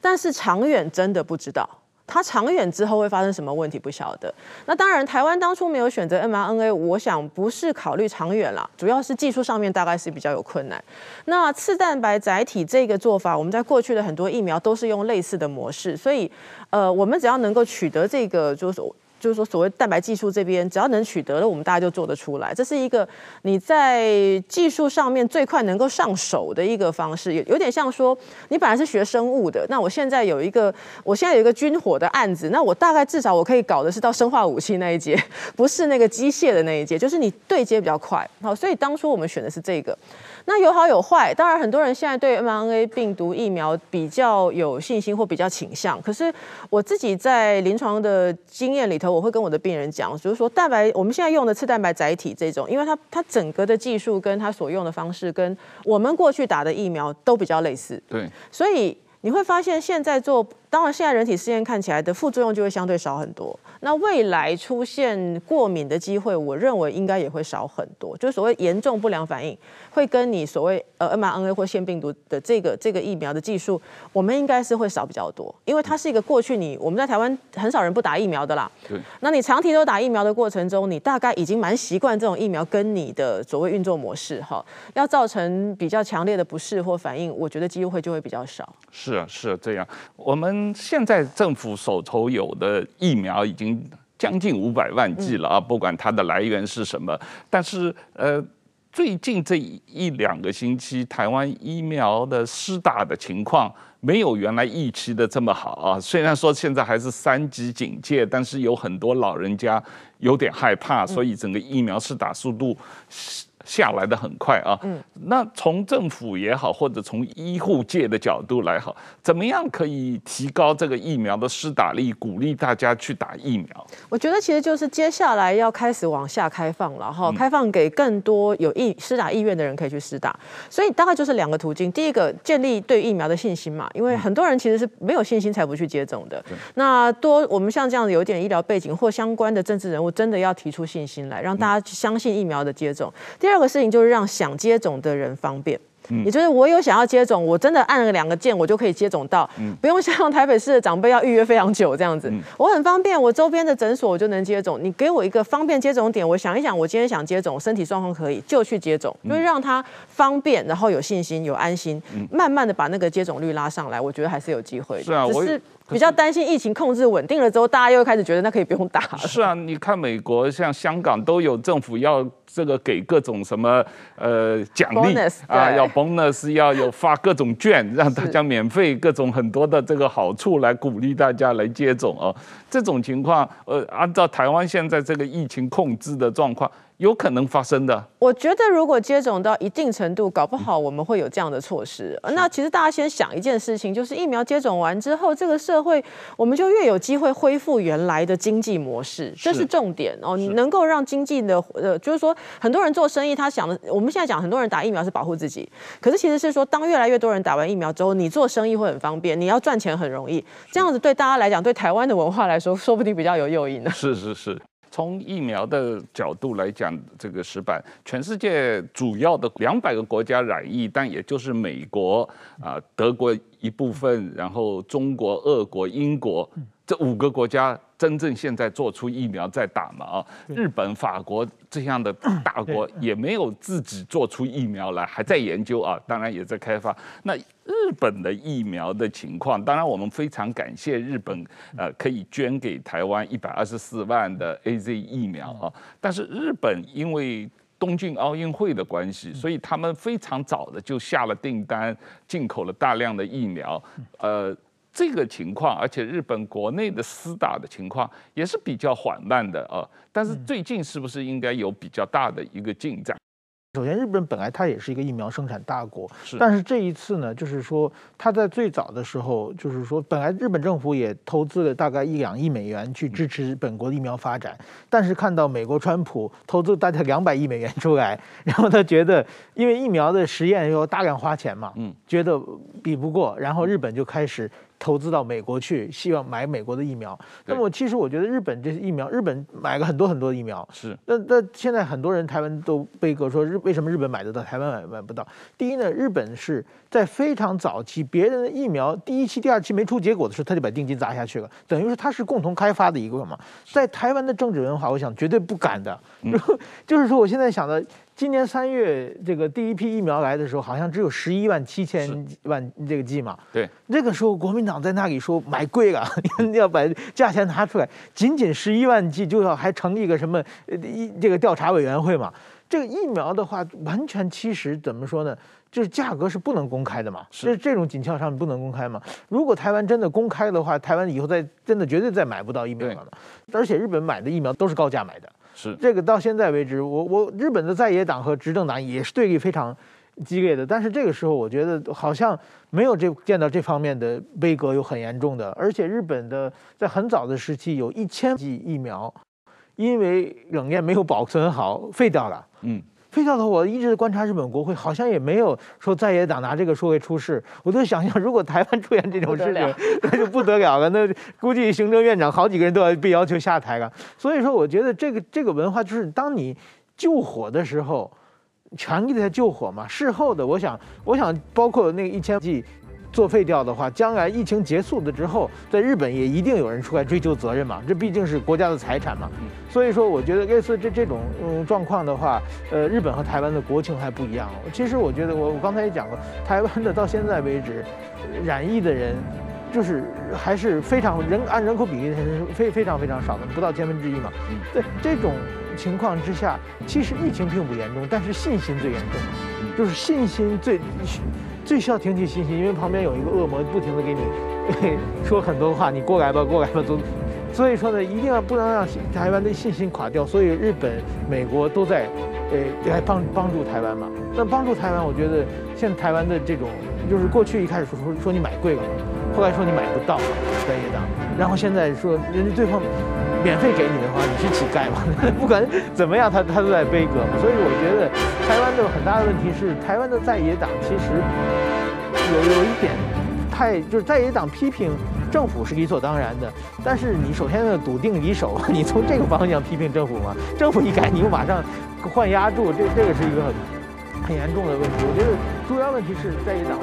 [0.00, 1.68] 但是长远真的不知道。
[2.06, 4.32] 它长远之后会发生什么问题不晓得。
[4.66, 10.82] 那当然，台湾当初没有选择 mRNA，我想不是考虑长远啦，主要是技术上面大概是比较有困难。
[11.24, 16.30] 那次蛋白载体这个做法，我们在过去的很多疫苗都是用类似的模式，所以
[16.70, 18.80] 呃，我们只要能够取得这个就是。
[19.18, 22.52] 就是说，所谓蛋白技术这边，只要能取得了，我们大家就做得出来。
[22.54, 23.08] 这是一个
[23.42, 28.16] 你在技术上面最快能够上手的一个方式，有有点像说，
[28.48, 35.20] 你本来是学生物的，那我现在有一个，我现在有一个军火的案子，那我大概至少我可以搞的是到生化武器那一节，
[35.56, 38.28] 不是那个机械的那一节，就是你对接比较快。
[38.42, 39.96] 好，所以当初我们选的是这个。
[40.48, 46.00] 那有好有坏，当然很多人现在对 mRNA 病毒疫苗比较有信心或比较倾向。
[46.00, 46.32] 可是
[46.70, 58.02] 我自己在临床的经验里头，我会跟我的病人讲，就是说蛋白我们现在用的次蛋白载体这种，因为它它整个的技术跟它所用的方式跟我们过去打的疫苗都比较类似。
[58.08, 63.58] 对，所以你会发现现在做，当然现在人体试验看起来的副作用就会相对少很多。
[63.86, 68.18] 那未来出现过敏的机会，我认为应该也会少很多。
[68.18, 69.56] 就是所谓严重不良反应，
[69.92, 73.80] 会跟你所谓呃 mRNA 或腺病毒的这个这个疫苗的技术，
[74.12, 78.68] 我们应该是会少比较多，因为它是一个过去你我们在台湾很少人不打疫苗的啦。
[78.88, 79.00] 对。
[79.20, 88.68] 那你长期都打疫苗的过程中，你大概已经蛮习惯这种疫苗跟你的所谓运作模式哈，要造成比较强烈的不适或反应，我觉得机会就会比较少。
[88.90, 89.86] 是啊，是啊，这样。
[90.16, 93.75] 我们现在政府手头有的疫苗已经。
[94.18, 95.60] 将近五百万剂了啊！
[95.60, 97.18] 不管它的来源是什么，
[97.50, 98.42] 但是呃，
[98.90, 103.70] 最近这一两个星期，台湾疫苗的施打的情况
[104.00, 106.00] 没有原来预期的这么好啊。
[106.00, 109.82] 虽然说现在还是三级警戒，但是有很多老人家
[110.18, 112.76] 有点害怕，所以整个疫苗施打速度。
[113.66, 123.86] 下来的很快啊，嗯，那从政府也好，或者从医护界的角度来好，怎么样可以提高这个疫苗的施打力，鼓励大家去打疫苗？
[124.08, 130.38] 我觉得其实就是接下来要开始往下开放了哈，开放给更多有意施打意愿的人可以去施打，
[130.70, 136.40] 所以大概就是两个途径，第一个建立对疫苗的信心嘛，因为很多人其实是没有信心才不去接种的，
[136.74, 143.12] 那多我们像这样子有点医疗背景或相关的政治人物，真的要提出信心来，让大家相信疫苗的接种。
[143.40, 143.55] 第二。
[143.56, 145.80] 第二个事情就是让想接种的人方便，
[146.26, 154.78] 也就是我有想要接种，我真的按了两个键，我就可以接种到，嗯不用像台北市的长辈要预约非常久这样子，我很方便，我周边的诊所我就能接种。
[154.82, 165.04] 你给我一个方便接种点，我想一想，我今天想接种，身体状况可以就去接种，就是让他方便，然后有信心、有安心，慢慢的把那个接种率拉上来，我觉得还是有机会的。
[165.04, 165.58] 是啊，我是。
[165.88, 169.18] 比较担心疫情控制稳定了之后，大家又开始觉得那可以不用打了。
[169.18, 173.84] 是啊，你看美国像香港都有政府要这个给各种什么
[174.16, 175.14] 呃奖励
[175.46, 182.34] 啊，要 bonus 要有发各种券，让大家免费各种很多的这个好处来鼓励大家来接种哦。
[182.70, 186.70] 这种情况，呃，按照台湾现在这个疫情控制的状况。
[186.98, 188.02] 有可能发生的。
[188.18, 192.18] 我觉得如果接种到一定程度，搞不好我们会有这样的措施。
[192.32, 196.02] 那其实大家先想一件事情，就是疫苗接种完之后，这个社会
[196.38, 200.38] 我们就越有机会恢复原来的经济模式，这是重点哦。
[200.38, 205.68] 你能够让经济的呃，就是说很多人做生意，他想的，我们现在讲很多人打疫苗是保护自己，
[206.00, 210.44] 可是其实是说，当越来越多人打完疫苗之后，你做生意会很方便，你要赚钱很容易。
[210.70, 213.90] 这样子对大家来讲，对台湾的文化来说， 说不定比较有诱因呢。
[213.90, 214.60] 是是是。
[214.88, 222.26] 从疫苗的角度来讲，这个石板，全世界主要的两百个国家染疫，但也就是美国
[222.62, 223.36] 啊、德国。
[223.66, 226.48] 一部分，然后中国、俄国、英国
[226.86, 232.12] 这五个国家真正现在做出疫苗在打嘛啊，日本、法国这样的
[232.44, 236.96] 大国也没有自己做出疫苗来，还在研究啊，当然也在开发。
[237.24, 241.44] 那日本的疫苗的情况，当然我们非常感谢日本，
[241.76, 251.96] 呃，可以捐给台湾一百二十四万的 AZ 疫苗啊，但是日本因为东京奥运会的关系，所以他们非常早的就下了订单，
[252.26, 253.82] 进口了大量的疫苗。
[254.18, 254.56] 呃，
[254.92, 259.86] 这个情况，而且日本国内的施打的情况也是比较缓慢的啊。
[260.10, 263.16] 但是最近是不是应该有比较大的一个进展？
[263.76, 266.38] 首先，日本本来它也是一个疫苗生产大国，是。
[266.38, 274.56] 但是这一次呢，就是说，它在最早的时候，就是说，本来日本政府也投资了大概一两亿美元去支持本国的疫苗发展，
[274.88, 282.40] 但是看到美国川普投资大概两百亿美元出来，然后他觉得，因为疫苗的实验要大量花钱嘛，嗯，觉得
[282.82, 284.50] 比不过，然后日本就开始。
[284.78, 287.18] 投资到美国去，希望买美国的疫苗。
[287.46, 290.66] 那么，其实我觉得日本这些疫苗，日本买了很多很多的疫苗。
[290.72, 290.96] 是。
[291.06, 295.26] 那那现在很多人台湾都悲歌说日为什么日本买得到，台湾买买不到？
[295.56, 303.38] 第一呢，日本是在非常早期，别人的疫苗第一期、第二期没出结果的时候，他就把定金砸下去了，等于是他是共同开发的一个嘛。
[303.72, 305.98] 在台湾的政治文化，我想绝对不敢的。
[306.86, 307.84] 就是说，我现在想的。
[308.16, 313.38] 今年三月，这个第一批疫苗来的时候，好像只有十一万七千万这个剂嘛。
[313.52, 316.02] 对，那个时候国民党在那里说买贵了，
[316.54, 316.80] 要把
[317.14, 322.32] 价钱拿出来，仅仅十一万剂就要还成立一个什么一这个调查委员会嘛。
[322.70, 325.36] 这个疫苗的话，完全其实怎么说呢？
[325.70, 328.98] 就是价格是不能公开的嘛，是这种紧俏商品不能公开嘛。
[329.28, 333.08] 如果台湾真的公开的话，台湾以后再真的绝对再买不到疫苗了嘛。
[333.52, 335.30] 而且日本买的疫苗都是高价买的。
[335.56, 339.74] 是这个到现在为止，我我日本的在野党和执政党也是对立非常
[340.24, 342.38] 激烈的，但是这个时候我觉得好像
[342.70, 349.12] 没有这见到这方面的悲歌有很严重的，而且日本的在很早的时期有一千剂疫苗，
[349.76, 352.46] 因为冷链没有保存好废掉了。
[352.60, 352.82] 嗯。
[353.16, 357.42] 飞到头，我一直观察日本国会，好像也没有说在野党拿这个说会出事。
[357.62, 360.90] 我就想象，如果台湾出现这种事情，那就不得了了。
[360.90, 361.08] 那
[361.40, 363.90] 估计行政院长好几个人都要被要求下台了。
[364.18, 366.54] 所以说，我觉得这个这个文化就是，当你
[366.94, 368.12] 救火的时候，
[368.76, 369.88] 全力在救火嘛。
[369.88, 372.62] 事后的，我想，我想包括那个一千剂。
[373.16, 377.82] 作废掉的话，将来疫情结束的之后，在日本也一定有人出来追究责任嘛。
[377.88, 379.30] 这毕竟是国家的财产嘛。
[379.70, 384.50] 所以说，我觉得类似这这种嗯状况的话，呃，日本和台湾的国情还不一样。
[384.70, 387.82] 其实我觉得我我刚才也讲过，台湾的到现在为止，
[388.44, 389.14] 染疫的人
[389.72, 390.04] 就是
[390.34, 394.30] 还是非常人按人口比例是非非常非常少的，不到千分之一嘛。
[394.74, 395.32] 在这种
[395.74, 399.18] 情况之下，其实疫情并不严重，但是信心最严重，
[399.78, 400.78] 就是信心最。
[401.66, 404.20] 最需要挺起信心，因为旁边有一个恶魔不停地给你
[405.26, 406.96] 说很多话，你过来吧，过来吧，都。
[407.52, 410.24] 所以说呢，一定要不能让台湾的信心垮掉。
[410.24, 410.92] 所以日本、
[411.28, 412.06] 美国都在，
[412.52, 414.06] 呃，来帮帮助台湾嘛。
[414.36, 415.44] 那帮助台湾，我觉得
[415.74, 416.68] 现在台湾的这种，
[417.10, 418.82] 就是过去一开始说说说你买贵了，
[419.34, 420.18] 后来说你买不到，
[420.68, 421.02] 在野党，
[421.36, 422.80] 然后现在说人家对方。
[423.46, 425.04] 免费给你的话，你是乞丐吗？
[425.38, 427.38] 不管怎么样，他他都在悲歌嘛。
[427.40, 428.10] 所以我觉得
[428.42, 431.14] 台湾的很大的问题是，台湾的在野党其实
[432.34, 432.90] 有有一点
[433.48, 434.90] 太就是在野党批评
[435.30, 441.62] 政府是理所当然的，但是你首先要笃定离手， 你从这个方向批评政府嘛， 政府一改，你又马上
[442.02, 445.06] 换压住，这这个是一个很很严重的问题。
[445.06, 445.30] 我觉得
[445.68, 446.76] 主要问题是在野党。